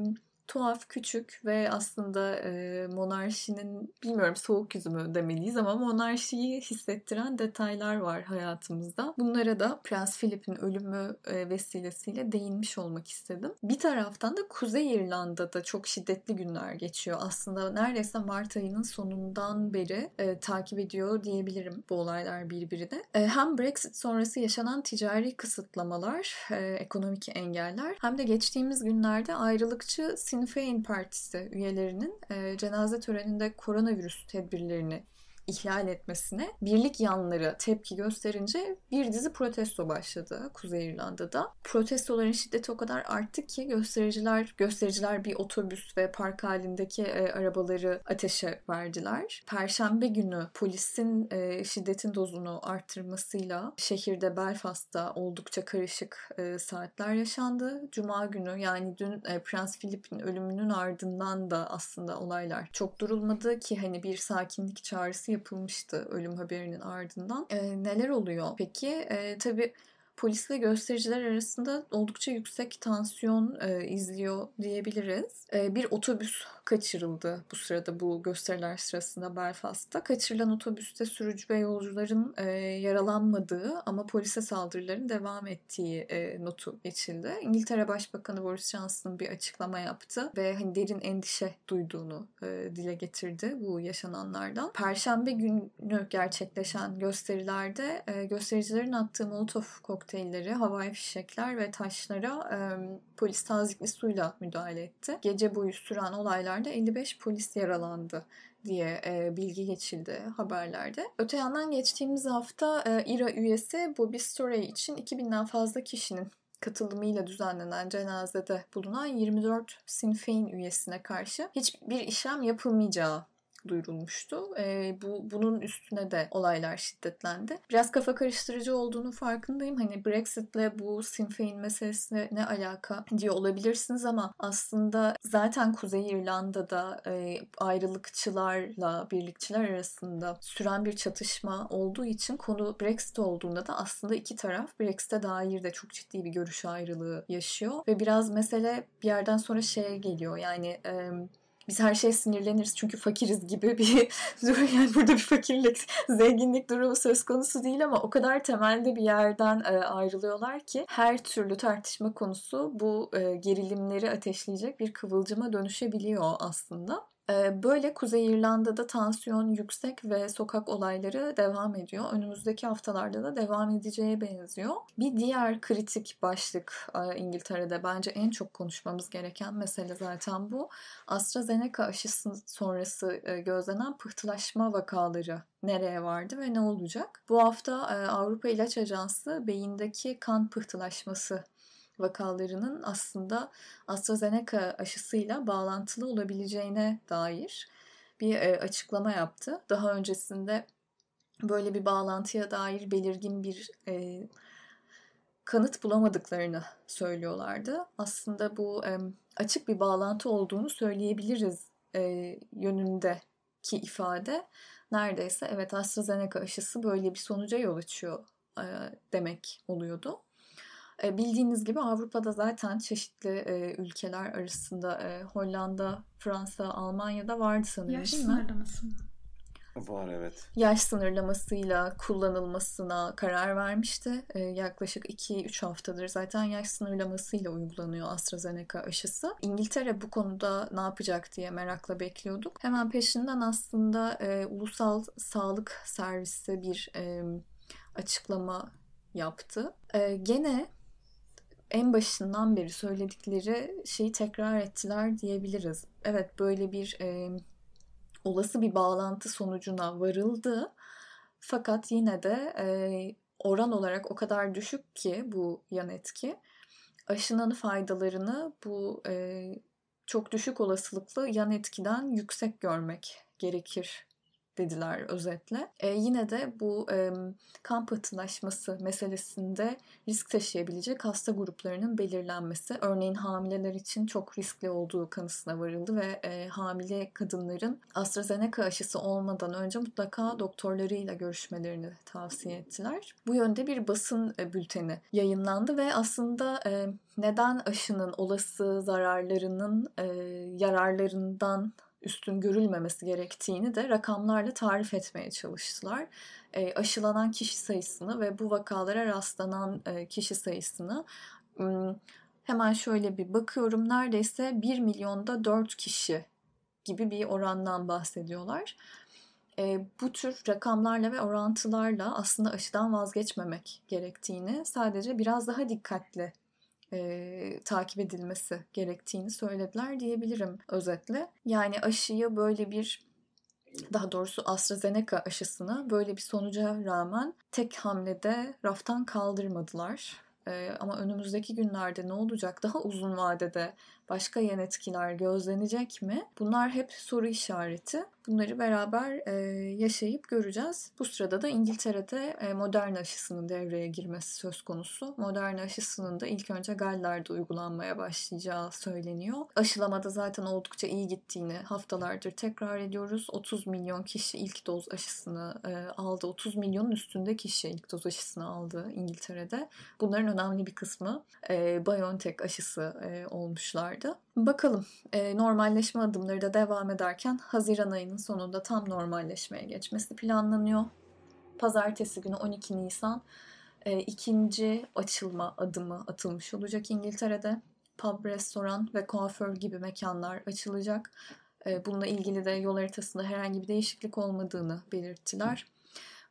tuhaf, 0.50 0.88
küçük 0.88 1.40
ve 1.44 1.70
aslında 1.70 2.36
e, 2.36 2.86
monarşinin 2.86 3.94
bilmiyorum 4.02 4.36
soğuk 4.36 4.74
yüzümü 4.74 5.14
demeliyiz 5.14 5.56
ama 5.56 5.74
monarşiyi 5.74 6.60
hissettiren 6.60 7.38
detaylar 7.38 7.96
var 7.96 8.22
hayatımızda. 8.22 9.14
Bunlara 9.18 9.60
da 9.60 9.80
Prens 9.84 10.18
Philip'in 10.18 10.54
ölümü 10.54 11.16
e, 11.26 11.48
vesilesiyle 11.48 12.32
değinmiş 12.32 12.78
olmak 12.78 13.08
istedim. 13.08 13.52
Bir 13.62 13.78
taraftan 13.78 14.36
da 14.36 14.40
Kuzey 14.48 14.94
İrlanda'da 14.94 15.62
çok 15.62 15.86
şiddetli 15.86 16.36
günler 16.36 16.72
geçiyor. 16.72 17.18
Aslında 17.20 17.70
neredeyse 17.72 18.18
Mart 18.18 18.56
ayının 18.56 18.82
sonundan 18.82 19.74
beri 19.74 20.10
e, 20.18 20.38
takip 20.38 20.78
ediyor 20.78 21.24
diyebilirim 21.24 21.84
bu 21.90 21.94
olaylar 21.94 22.50
birbirini. 22.50 23.02
E, 23.14 23.26
hem 23.26 23.58
Brexit 23.58 23.96
sonrası 23.96 24.40
yaşanan 24.40 24.82
ticari 24.82 25.36
kısıtlamalar, 25.36 26.34
e, 26.50 26.56
ekonomik 26.56 27.36
engeller 27.36 27.96
hem 28.00 28.18
de 28.18 28.22
geçtiğimiz 28.22 28.84
günlerde 28.84 29.34
ayrılıkçı 29.34 30.14
Sinn 30.40 30.46
Féin 30.46 30.83
Partisi 30.83 31.48
üyelerinin 31.53 32.14
e, 32.31 32.57
cenaze 32.59 33.00
töreninde 33.00 33.53
koronavirüs 33.57 34.26
tedbirlerini 34.26 35.03
ihlal 35.46 35.88
etmesine 35.88 36.50
birlik 36.62 37.00
yanları 37.00 37.57
tepki 37.59 37.96
gösterince 37.96 38.76
bir 38.90 39.12
dizi 39.12 39.33
protesto 39.33 39.88
başladı 39.88 40.50
Kuzey 40.55 40.87
İrlanda'da. 40.87 41.53
Protestoların 41.64 42.33
şiddeti 42.33 42.72
o 42.72 42.76
kadar 42.76 43.05
arttı 43.07 43.46
ki 43.46 43.66
göstericiler 43.66 44.55
göstericiler 44.57 45.24
bir 45.24 45.35
otobüs 45.35 45.96
ve 45.96 46.12
park 46.12 46.44
halindeki 46.44 47.03
e, 47.03 47.33
arabaları 47.33 48.00
ateşe 48.07 48.61
verdiler. 48.68 49.42
Perşembe 49.46 50.07
günü 50.07 50.46
polisin 50.55 51.29
e, 51.31 51.64
şiddetin 51.64 52.14
dozunu 52.14 52.61
arttırmasıyla 52.62 53.72
şehirde 53.76 54.37
Belfast'ta 54.37 55.12
oldukça 55.14 55.64
karışık 55.64 56.31
e, 56.38 56.59
saatler 56.59 57.14
yaşandı. 57.14 57.83
Cuma 57.92 58.26
günü 58.26 58.61
yani 58.61 58.98
dün 58.98 59.12
e, 59.12 59.42
Prens 59.44 59.79
Philip'in 59.79 60.18
ölümünün 60.18 60.70
ardından 60.70 61.50
da 61.50 61.70
aslında 61.70 62.20
olaylar 62.20 62.68
çok 62.72 62.98
durulmadı 62.98 63.59
ki 63.59 63.76
hani 63.76 64.03
bir 64.03 64.16
sakinlik 64.16 64.85
çağrısı 64.85 65.29
yapılmıştı 65.30 65.96
ölüm 66.10 66.34
haberinin 66.34 66.80
ardından. 66.80 67.46
E, 67.50 67.82
neler 67.82 68.08
oluyor 68.08 68.48
peki? 68.58 68.88
E, 68.88 69.38
tabii 69.38 69.72
polis 70.20 70.50
ve 70.50 70.56
göstericiler 70.59 71.22
arasında 71.22 71.87
oldukça 71.90 72.33
yüksek 72.33 72.80
tansiyon 72.80 73.59
e, 73.61 73.88
izliyor 73.88 74.48
diyebiliriz. 74.62 75.46
E, 75.54 75.74
bir 75.74 75.87
otobüs 75.90 76.44
kaçırıldı 76.64 77.44
bu 77.52 77.56
sırada 77.56 78.00
bu 78.00 78.22
gösteriler 78.22 78.76
sırasında 78.76 79.37
Belfast'ta. 79.37 80.02
Kaçırılan 80.02 80.50
otobüste 80.50 81.06
sürücü 81.06 81.54
ve 81.54 81.59
yolcuların 81.59 82.35
e, 82.37 82.50
yaralanmadığı 82.61 83.83
ama 83.87 84.06
polise 84.06 84.42
saldırıların 84.42 85.09
devam 85.09 85.46
ettiği 85.46 86.00
e, 86.00 86.44
notu 86.44 86.78
geçildi. 86.85 87.33
İngiltere 87.40 87.88
Başbakanı 87.88 88.44
Boris 88.44 88.70
Johnson 88.70 89.18
bir 89.18 89.28
açıklama 89.28 89.78
yaptı 89.78 90.33
ve 90.37 90.54
hani 90.54 90.74
derin 90.74 91.00
endişe 91.00 91.54
duyduğunu 91.68 92.26
e, 92.42 92.70
dile 92.76 92.94
getirdi 92.94 93.56
bu 93.61 93.80
yaşananlardan. 93.80 94.72
Perşembe 94.72 95.30
günü 95.30 96.09
gerçekleşen 96.11 96.98
gösterilerde 96.98 98.02
e, 98.06 98.24
göstericilerin 98.24 98.92
attığı 98.92 99.26
molotof 99.26 99.80
kokteylleri, 100.11 100.53
havai 100.53 100.92
fişekler 100.92 101.59
ve 101.59 101.70
taşlara 101.70 102.51
e, 102.53 102.59
polis 103.16 103.42
tazikli 103.42 103.88
suyla 103.88 104.35
müdahale 104.40 104.83
etti. 104.83 105.18
Gece 105.23 105.55
boyu 105.55 105.73
süren 105.73 106.12
olaylarda 106.12 106.70
55 106.70 107.18
polis 107.18 107.57
yaralandı 107.57 108.27
diye 108.64 109.01
e, 109.07 109.37
bilgi 109.37 109.66
geçildi 109.66 110.23
haberlerde. 110.37 111.05
Öte 111.18 111.37
yandan 111.37 111.70
geçtiğimiz 111.70 112.27
hafta 112.27 112.85
e, 112.87 113.05
İRA 113.05 113.31
üyesi 113.31 113.94
Bobby 113.99 114.16
Storey 114.16 114.64
için 114.64 114.96
2000'den 114.96 115.46
fazla 115.46 115.81
kişinin 115.81 116.29
katılımıyla 116.61 117.27
düzenlenen 117.27 117.88
cenazede 117.88 118.64
bulunan 118.75 119.07
24 119.07 119.79
Sinn 119.87 120.12
Féin 120.12 120.46
üyesine 120.46 121.03
karşı 121.03 121.49
hiçbir 121.57 122.01
işlem 122.01 122.42
yapılmayacağı 122.42 123.25
duyurulmuştu. 123.68 124.57
E, 124.59 124.96
bu 125.03 125.31
bunun 125.31 125.61
üstüne 125.61 126.11
de 126.11 126.29
olaylar 126.31 126.77
şiddetlendi. 126.77 127.59
Biraz 127.70 127.90
kafa 127.90 128.14
karıştırıcı 128.14 128.77
olduğunu 128.77 129.12
farkındayım. 129.12 129.77
Hani 129.77 130.05
Brexit'le 130.05 130.79
bu 130.79 131.03
Sinn 131.03 131.27
Féin 131.27 131.59
meselesine 131.59 132.29
ne 132.33 132.46
alaka 132.46 133.05
diye 133.18 133.31
olabilirsiniz 133.31 134.05
ama 134.05 134.35
aslında 134.38 135.16
zaten 135.23 135.73
Kuzey 135.73 136.11
İrlanda'da 136.11 137.01
e, 137.07 137.38
ayrılıkçılarla 137.59 139.09
birlikçiler 139.11 139.70
arasında 139.70 140.38
süren 140.40 140.85
bir 140.85 140.96
çatışma 140.96 141.66
olduğu 141.70 142.05
için 142.05 142.37
konu 142.37 142.77
Brexit 142.81 143.18
olduğunda 143.18 143.66
da 143.66 143.79
aslında 143.79 144.14
iki 144.14 144.37
taraf 144.37 144.81
Brexit'e 144.81 145.23
dair 145.23 145.62
de 145.62 145.70
çok 145.70 145.90
ciddi 145.90 146.25
bir 146.25 146.31
görüş 146.31 146.64
ayrılığı 146.64 147.25
yaşıyor 147.29 147.81
ve 147.88 148.01
biraz 148.01 148.31
mesele 148.31 148.85
bir 149.03 149.07
yerden 149.07 149.37
sonra 149.37 149.62
şeye 149.62 149.96
geliyor. 149.96 150.37
Yani 150.37 150.81
e, 150.87 151.11
biz 151.70 151.80
her 151.80 151.94
şeye 151.94 152.12
sinirleniriz 152.12 152.76
çünkü 152.76 152.96
fakiriz 152.96 153.46
gibi 153.46 153.78
bir 153.78 154.09
durum. 154.42 154.68
Yani 154.74 154.94
burada 154.94 155.12
bir 155.12 155.18
fakirlik, 155.18 155.76
zenginlik 156.09 156.70
durumu 156.70 156.96
söz 156.96 157.22
konusu 157.22 157.64
değil 157.64 157.85
ama 157.85 158.02
o 158.02 158.11
kadar 158.11 158.44
temelde 158.44 158.96
bir 158.96 159.02
yerden 159.02 159.61
e, 159.61 159.78
ayrılıyorlar 159.78 160.61
ki 160.61 160.85
her 160.88 161.18
türlü 161.18 161.56
tartışma 161.56 162.14
konusu 162.14 162.70
bu 162.74 163.11
e, 163.12 163.37
gerilimleri 163.37 164.11
ateşleyecek 164.11 164.80
bir 164.80 164.92
kıvılcıma 164.92 165.52
dönüşebiliyor 165.52 166.33
aslında. 166.38 167.11
Böyle 167.52 167.94
Kuzey 167.94 168.26
İrlanda'da 168.26 168.86
tansiyon 168.86 169.50
yüksek 169.50 170.04
ve 170.04 170.28
sokak 170.28 170.68
olayları 170.68 171.34
devam 171.36 171.74
ediyor. 171.74 172.04
Önümüzdeki 172.12 172.66
haftalarda 172.66 173.22
da 173.22 173.36
devam 173.36 173.70
edeceğe 173.70 174.20
benziyor. 174.20 174.74
Bir 174.98 175.16
diğer 175.16 175.60
kritik 175.60 176.18
başlık 176.22 176.90
İngiltere'de 177.16 177.82
bence 177.82 178.10
en 178.10 178.30
çok 178.30 178.54
konuşmamız 178.54 179.10
gereken 179.10 179.54
mesele 179.54 179.94
zaten 179.94 180.52
bu. 180.52 180.68
AstraZeneca 181.06 181.84
aşısı 181.84 182.32
sonrası 182.46 183.12
gözlenen 183.44 183.96
pıhtılaşma 183.96 184.72
vakaları 184.72 185.42
nereye 185.62 186.02
vardı 186.02 186.38
ve 186.38 186.54
ne 186.54 186.60
olacak? 186.60 187.22
Bu 187.28 187.42
hafta 187.42 187.86
Avrupa 188.08 188.48
İlaç 188.48 188.78
Ajansı 188.78 189.46
beyindeki 189.46 190.20
kan 190.20 190.50
pıhtılaşması 190.50 191.44
vakalarının 192.00 192.82
aslında 192.82 193.50
AstraZeneca 193.86 194.74
aşısıyla 194.78 195.46
bağlantılı 195.46 196.06
olabileceğine 196.06 197.00
dair 197.08 197.68
bir 198.20 198.34
e, 198.34 198.60
açıklama 198.60 199.12
yaptı. 199.12 199.60
Daha 199.70 199.92
öncesinde 199.92 200.66
böyle 201.42 201.74
bir 201.74 201.84
bağlantıya 201.84 202.50
dair 202.50 202.90
belirgin 202.90 203.42
bir 203.42 203.70
e, 203.88 204.28
kanıt 205.44 205.82
bulamadıklarını 205.82 206.62
söylüyorlardı. 206.86 207.86
Aslında 207.98 208.56
bu 208.56 208.86
e, 208.86 208.98
açık 209.36 209.68
bir 209.68 209.80
bağlantı 209.80 210.30
olduğunu 210.30 210.70
söyleyebiliriz 210.70 211.66
e, 211.94 212.00
yönündeki 212.52 213.76
ifade 213.76 214.46
neredeyse 214.92 215.46
evet 215.52 215.74
AstraZeneca 215.74 216.40
aşısı 216.40 216.82
böyle 216.82 217.14
bir 217.14 217.18
sonuca 217.18 217.58
yol 217.58 217.76
açıyor 217.76 218.24
e, 218.58 218.64
demek 219.12 219.62
oluyordu. 219.68 220.22
Bildiğiniz 221.02 221.64
gibi 221.64 221.80
Avrupa'da 221.80 222.32
zaten 222.32 222.78
çeşitli 222.78 223.30
e, 223.30 223.74
ülkeler 223.78 224.26
arasında 224.26 225.00
e, 225.00 225.22
Hollanda, 225.22 226.02
Fransa, 226.18 226.64
Almanya'da 226.64 227.40
vardı 227.40 227.66
sanırım 227.70 227.94
Yaş 227.94 228.12
değil 228.12 228.24
mi? 228.24 228.32
sınırlaması 228.32 228.86
mı? 228.86 228.92
Var 229.76 230.08
evet. 230.08 230.48
Yaş 230.56 230.80
sınırlamasıyla 230.82 231.96
kullanılmasına 231.96 233.12
karar 233.16 233.56
vermişti. 233.56 234.24
E, 234.34 234.38
yaklaşık 234.38 235.10
2-3 235.10 235.66
haftadır 235.66 236.08
zaten 236.08 236.44
yaş 236.44 236.68
sınırlamasıyla 236.68 237.50
uygulanıyor 237.50 238.12
AstraZeneca 238.12 238.80
aşısı. 238.80 239.34
İngiltere 239.42 240.00
bu 240.00 240.10
konuda 240.10 240.68
ne 240.72 240.80
yapacak 240.80 241.36
diye 241.36 241.50
merakla 241.50 242.00
bekliyorduk. 242.00 242.64
Hemen 242.64 242.90
peşinden 242.90 243.40
aslında 243.40 244.12
e, 244.12 244.46
Ulusal 244.46 245.04
Sağlık 245.16 245.82
Servisi 245.84 246.62
bir 246.62 246.90
e, 246.96 247.22
açıklama 247.94 248.70
yaptı. 249.14 249.72
Gene 250.22 250.66
en 251.70 251.92
başından 251.92 252.56
beri 252.56 252.70
söyledikleri 252.70 253.83
şeyi 253.85 254.12
tekrar 254.12 254.61
ettiler 254.61 255.18
diyebiliriz. 255.18 255.85
Evet 256.04 256.38
böyle 256.38 256.72
bir 256.72 256.96
e, 257.00 257.30
olası 258.24 258.61
bir 258.61 258.74
bağlantı 258.74 259.28
sonucuna 259.28 260.00
varıldı. 260.00 260.72
Fakat 261.40 261.92
yine 261.92 262.22
de 262.22 262.54
e, 262.59 262.66
oran 263.38 263.72
olarak 263.72 264.11
o 264.11 264.14
kadar 264.14 264.54
düşük 264.54 264.96
ki 264.96 265.24
bu 265.26 265.62
yan 265.70 265.88
etki 265.88 266.37
aşının 267.06 267.50
faydalarını 267.50 268.52
bu 268.64 269.02
e, 269.09 269.44
çok 270.06 270.33
düşük 270.33 270.61
olasılıklı 270.61 271.28
yan 271.28 271.50
etkiden 271.50 272.12
yüksek 272.12 272.61
görmek 272.61 273.24
gerekir 273.38 274.10
dediler 274.58 275.00
özetle. 275.00 275.70
E, 275.80 275.88
yine 275.88 276.28
de 276.28 276.52
bu 276.60 276.86
e, 276.92 277.10
kan 277.62 277.86
pıhtılaşması 277.86 278.78
meselesinde 278.80 279.76
risk 280.08 280.30
taşıyabilecek 280.30 281.04
hasta 281.04 281.32
gruplarının 281.32 281.98
belirlenmesi, 281.98 282.74
örneğin 282.80 283.14
hamileler 283.14 283.74
için 283.74 284.06
çok 284.06 284.38
riskli 284.38 284.70
olduğu 284.70 285.10
kanısına 285.10 285.58
varıldı 285.58 285.96
ve 285.96 286.20
e, 286.28 286.48
hamile 286.48 287.10
kadınların 287.14 287.80
AstraZeneca 287.94 288.64
aşısı 288.64 288.98
olmadan 288.98 289.54
önce 289.54 289.78
mutlaka 289.78 290.38
doktorlarıyla 290.38 291.14
görüşmelerini 291.14 291.90
tavsiye 292.04 292.56
ettiler. 292.56 293.14
Bu 293.26 293.34
yönde 293.34 293.66
bir 293.66 293.88
basın 293.88 294.34
e, 294.38 294.52
bülteni 294.52 295.00
yayınlandı 295.12 295.76
ve 295.76 295.94
aslında 295.94 296.60
e, 296.66 296.86
neden 297.18 297.58
aşının 297.58 298.14
olası 298.16 298.82
zararlarının 298.82 299.88
e, 299.98 300.04
yararlarından 300.56 301.72
üstün 302.02 302.40
görülmemesi 302.40 303.06
gerektiğini 303.06 303.74
de 303.74 303.88
rakamlarla 303.88 304.54
tarif 304.54 304.94
etmeye 304.94 305.30
çalıştılar. 305.30 306.06
E, 306.52 306.74
aşılanan 306.74 307.30
kişi 307.30 307.56
sayısını 307.56 308.20
ve 308.20 308.38
bu 308.38 308.50
vakalara 308.50 309.06
rastlanan 309.06 309.82
e, 309.86 310.06
kişi 310.06 310.34
sayısını 310.34 311.04
hemen 312.44 312.72
şöyle 312.72 313.18
bir 313.18 313.34
bakıyorum. 313.34 313.88
Neredeyse 313.88 314.52
1 314.54 314.78
milyonda 314.78 315.44
4 315.44 315.76
kişi 315.76 316.24
gibi 316.84 317.10
bir 317.10 317.24
orandan 317.24 317.88
bahsediyorlar. 317.88 318.76
E, 319.58 319.86
bu 320.00 320.12
tür 320.12 320.42
rakamlarla 320.48 321.12
ve 321.12 321.20
orantılarla 321.20 322.16
aslında 322.16 322.50
aşıdan 322.50 322.92
vazgeçmemek 322.92 323.82
gerektiğini, 323.88 324.64
sadece 324.64 325.18
biraz 325.18 325.46
daha 325.46 325.68
dikkatli 325.68 326.32
e, 326.92 327.61
takip 327.64 327.98
edilmesi 327.98 328.64
gerektiğini 328.72 329.31
söylediler 329.31 330.00
diyebilirim 330.00 330.59
özetle. 330.68 331.31
Yani 331.46 331.81
aşıyı 331.81 332.37
böyle 332.37 332.70
bir 332.70 333.11
daha 333.92 334.12
doğrusu 334.12 334.42
AstraZeneca 334.46 335.18
aşısını 335.18 335.90
böyle 335.90 336.16
bir 336.16 336.20
sonuca 336.20 336.85
rağmen 336.85 337.35
tek 337.53 337.76
hamlede 337.76 338.55
raftan 338.64 339.05
kaldırmadılar. 339.05 340.16
Ee, 340.48 340.70
ama 340.81 340.96
önümüzdeki 340.96 341.55
günlerde 341.55 342.09
ne 342.09 342.12
olacak? 342.12 342.62
Daha 342.62 342.79
uzun 342.79 343.16
vadede 343.16 343.74
başka 344.11 344.40
yan 344.40 344.59
etkiler 344.59 345.12
gözlenecek 345.12 346.03
mi? 346.03 346.25
Bunlar 346.38 346.70
hep 346.70 346.92
soru 346.92 347.27
işareti. 347.27 348.05
Bunları 348.27 348.59
beraber 348.59 349.20
e, 349.27 349.33
yaşayıp 349.79 350.29
göreceğiz. 350.29 350.90
Bu 350.99 351.05
sırada 351.05 351.42
da 351.42 351.49
İngiltere'de 351.49 352.37
e, 352.40 352.55
Moderna 352.55 352.99
aşısının 352.99 353.49
devreye 353.49 353.87
girmesi 353.87 354.35
söz 354.35 354.62
konusu. 354.62 355.14
Moderna 355.16 355.61
aşısının 355.61 356.20
da 356.20 356.27
ilk 356.27 356.51
önce 356.51 356.75
Galler'de 356.75 357.33
uygulanmaya 357.33 357.99
başlayacağı 357.99 358.73
söyleniyor. 358.73 359.38
Aşılamada 359.57 360.11
zaten 360.11 360.42
oldukça 360.42 360.87
iyi 360.87 361.09
gittiğini 361.09 361.57
haftalardır 361.57 362.31
tekrar 362.31 362.79
ediyoruz. 362.79 363.27
30 363.33 363.66
milyon 363.66 364.03
kişi 364.03 364.38
ilk 364.38 364.66
doz 364.66 364.88
aşısını 364.92 365.55
e, 365.64 366.01
aldı. 366.01 366.27
30 366.27 366.57
milyonun 366.57 366.90
üstünde 366.90 367.37
kişi 367.37 367.68
ilk 367.68 367.92
doz 367.92 368.07
aşısını 368.07 368.46
aldı 368.46 368.90
İngiltere'de. 368.94 369.68
Bunların 370.01 370.29
önemli 370.29 370.66
bir 370.66 370.75
kısmı 370.75 371.25
e, 371.51 371.87
BioNTech 371.87 372.44
aşısı 372.44 372.94
e, 373.05 373.27
olmuşlardı. 374.04 374.18
Bakalım 374.36 374.86
e, 375.12 375.36
normalleşme 375.36 376.00
adımları 376.00 376.40
da 376.40 376.54
devam 376.54 376.90
ederken 376.90 377.38
Haziran 377.38 377.90
ayının 377.90 378.16
sonunda 378.16 378.62
tam 378.62 378.88
normalleşmeye 378.88 379.64
geçmesi 379.64 380.16
planlanıyor. 380.16 380.84
Pazartesi 381.58 382.20
günü 382.20 382.36
12 382.36 382.76
Nisan 382.76 383.22
e, 383.86 383.98
ikinci 383.98 384.86
açılma 384.94 385.54
adımı 385.58 386.04
atılmış 386.06 386.54
olacak 386.54 386.90
İngiltere'de. 386.90 387.62
Pub, 387.98 388.24
restoran 388.24 388.88
ve 388.94 389.06
kuaför 389.06 389.56
gibi 389.56 389.78
mekanlar 389.78 390.42
açılacak. 390.46 391.10
E, 391.66 391.84
bununla 391.84 392.06
ilgili 392.06 392.44
de 392.44 392.50
yol 392.50 392.76
haritasında 392.76 393.22
herhangi 393.22 393.62
bir 393.62 393.68
değişiklik 393.68 394.18
olmadığını 394.18 394.80
belirttiler. 394.92 395.66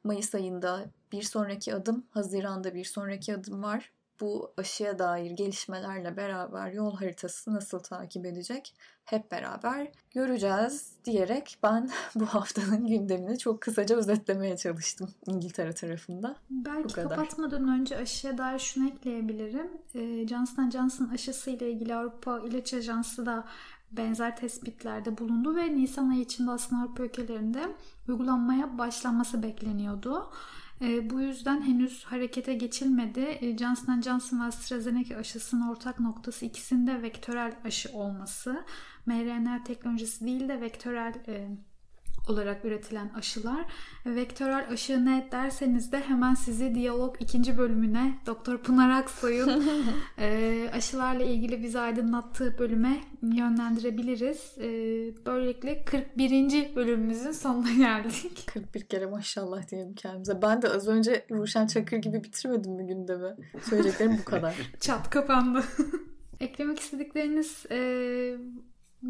Mayıs 0.04 0.36
ayında 0.36 0.86
bir 1.12 1.24
sonraki 1.24 1.76
adım, 1.76 2.06
Haziran'da 2.10 2.74
bir 2.74 2.86
sonraki 2.86 3.36
adım 3.36 3.64
var 3.64 3.92
bu 4.22 4.54
aşıya 4.58 5.00
dair 5.00 5.32
gelişmelerle 5.32 6.18
beraber 6.18 6.72
yol 6.72 6.96
haritası 6.96 7.54
nasıl 7.54 7.80
takip 7.80 8.26
edecek 8.26 8.74
hep 9.06 9.32
beraber 9.32 9.92
göreceğiz 10.14 10.94
diyerek 11.06 11.58
ben 11.64 11.90
bu 12.16 12.26
haftanın 12.26 12.88
gündemini 12.88 13.38
çok 13.38 13.62
kısaca 13.62 13.96
özetlemeye 13.96 14.58
çalıştım 14.58 15.10
İngiltere 15.28 15.74
tarafında. 15.74 16.36
Belki 16.50 16.94
kapatmadan 16.94 17.68
önce 17.68 17.98
aşıya 17.98 18.38
dair 18.38 18.60
şunu 18.60 18.88
ekleyebilirim. 18.88 19.72
E, 19.96 20.28
Johnson 20.28 20.70
Johnson 20.70 21.10
aşısı 21.10 21.50
ile 21.50 21.72
ilgili 21.72 21.96
Avrupa 21.96 22.40
İlaç 22.40 22.74
Ajansı 22.74 23.26
da 23.26 23.48
benzer 23.92 24.38
tespitlerde 24.38 25.18
bulundu 25.18 25.56
ve 25.56 25.76
Nisan 25.76 26.10
ayı 26.10 26.22
içinde 26.22 26.52
aslında 26.52 26.82
Avrupa 26.82 27.04
ülkelerinde 27.04 27.76
uygulanmaya 28.08 28.78
başlanması 28.78 29.44
bekleniyordu. 29.44 30.32
E, 30.82 31.10
bu 31.10 31.22
yüzden 31.22 31.62
henüz 31.62 32.04
harekete 32.04 32.54
geçilmedi. 32.54 33.20
E, 33.20 33.58
Johnson 33.58 34.02
Johnson 34.02 34.40
ve 34.40 34.44
AstraZeneca 34.44 35.18
aşısının 35.18 35.70
ortak 35.70 36.00
noktası 36.00 36.46
ikisinde 36.46 37.02
vektörel 37.02 37.54
aşı 37.66 37.90
olması. 37.94 38.66
mRNA 39.06 39.64
teknolojisi 39.64 40.26
değil 40.26 40.50
de 40.50 40.62
vektörel 40.62 41.14
e, 41.28 41.50
olarak 42.28 42.66
üretilen 42.66 43.10
aşılar. 43.16 43.66
Vektörel 44.06 44.66
aşı 44.72 45.06
ne 45.06 45.28
derseniz 45.32 45.92
de 45.92 46.00
hemen 46.00 46.34
sizi 46.34 46.76
diyalog 46.76 47.16
ikinci 47.20 47.58
bölümüne 47.58 48.20
Doktor 48.26 48.58
Pınar 48.58 48.90
Aksoy'un 48.90 49.64
e, 50.20 50.70
aşılarla 50.74 51.24
ilgili 51.24 51.64
bizi 51.64 51.80
aydınlattığı 51.80 52.58
bölüme 52.60 53.00
yönlendirebiliriz. 53.22 54.58
E, 54.58 54.66
böylelikle 55.26 55.86
41. 55.86 56.76
bölümümüzün 56.76 57.32
sonuna 57.32 57.72
geldik. 57.72 58.48
41 58.54 58.82
kere 58.82 59.06
maşallah 59.06 59.70
diyelim 59.70 59.96
kendimize. 59.96 60.42
Ben 60.42 60.62
de 60.62 60.70
az 60.70 60.88
önce 60.88 61.26
Ruşen 61.32 61.68
Çakır 61.68 61.98
gibi 61.98 62.24
bitirmedim 62.24 62.72
mi 62.72 62.88
gündemi? 62.88 63.36
Söyleyeceklerim 63.70 64.18
bu 64.18 64.26
kadar. 64.26 64.56
Çat 64.80 65.10
kapandı. 65.10 65.64
Eklemek 66.40 66.80
istedikleriniz 66.80 67.66
e, 67.72 68.38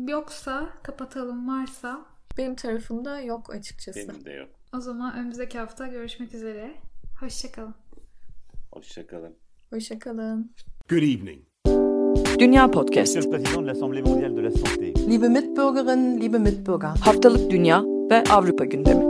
yoksa 0.07 0.69
kapatalım 0.83 1.47
varsa 1.47 2.05
Benim 2.39 2.55
tarafımda 2.55 3.21
yok 3.21 3.53
açıkçası. 3.55 3.99
Benim 4.09 4.25
de 4.25 4.31
yok. 4.31 4.49
o 4.77 4.79
zaman 4.79 5.15
önümüzdeki 5.17 5.59
hafta 5.59 5.87
görüşmek 5.87 6.33
üzere. 6.33 6.71
Hoşçakalın. 7.19 7.75
Hoşçakalın. 8.71 9.35
Hoşçakalın. 9.69 10.51
Good 10.89 10.97
evening. 10.97 11.39
Dünya 12.39 12.71
Podcast. 12.71 13.15
Monsieur 13.15 13.23
le 13.23 13.37
Président 13.37 13.63
de 13.63 13.67
l'Assemblée 13.67 14.01
mondiale 14.09 14.37
de 14.37 14.43
la 14.43 14.51
santé. 14.51 15.09
Liebe 15.09 15.29
Mitbürgerinnen, 15.29 16.21
liebe 16.21 16.37
Mitbürger. 16.37 16.89
Haftalık 17.01 17.51
Dünya 17.51 17.83
ve 18.11 18.23
Avrupa 18.23 18.65
gündemi. 18.65 19.08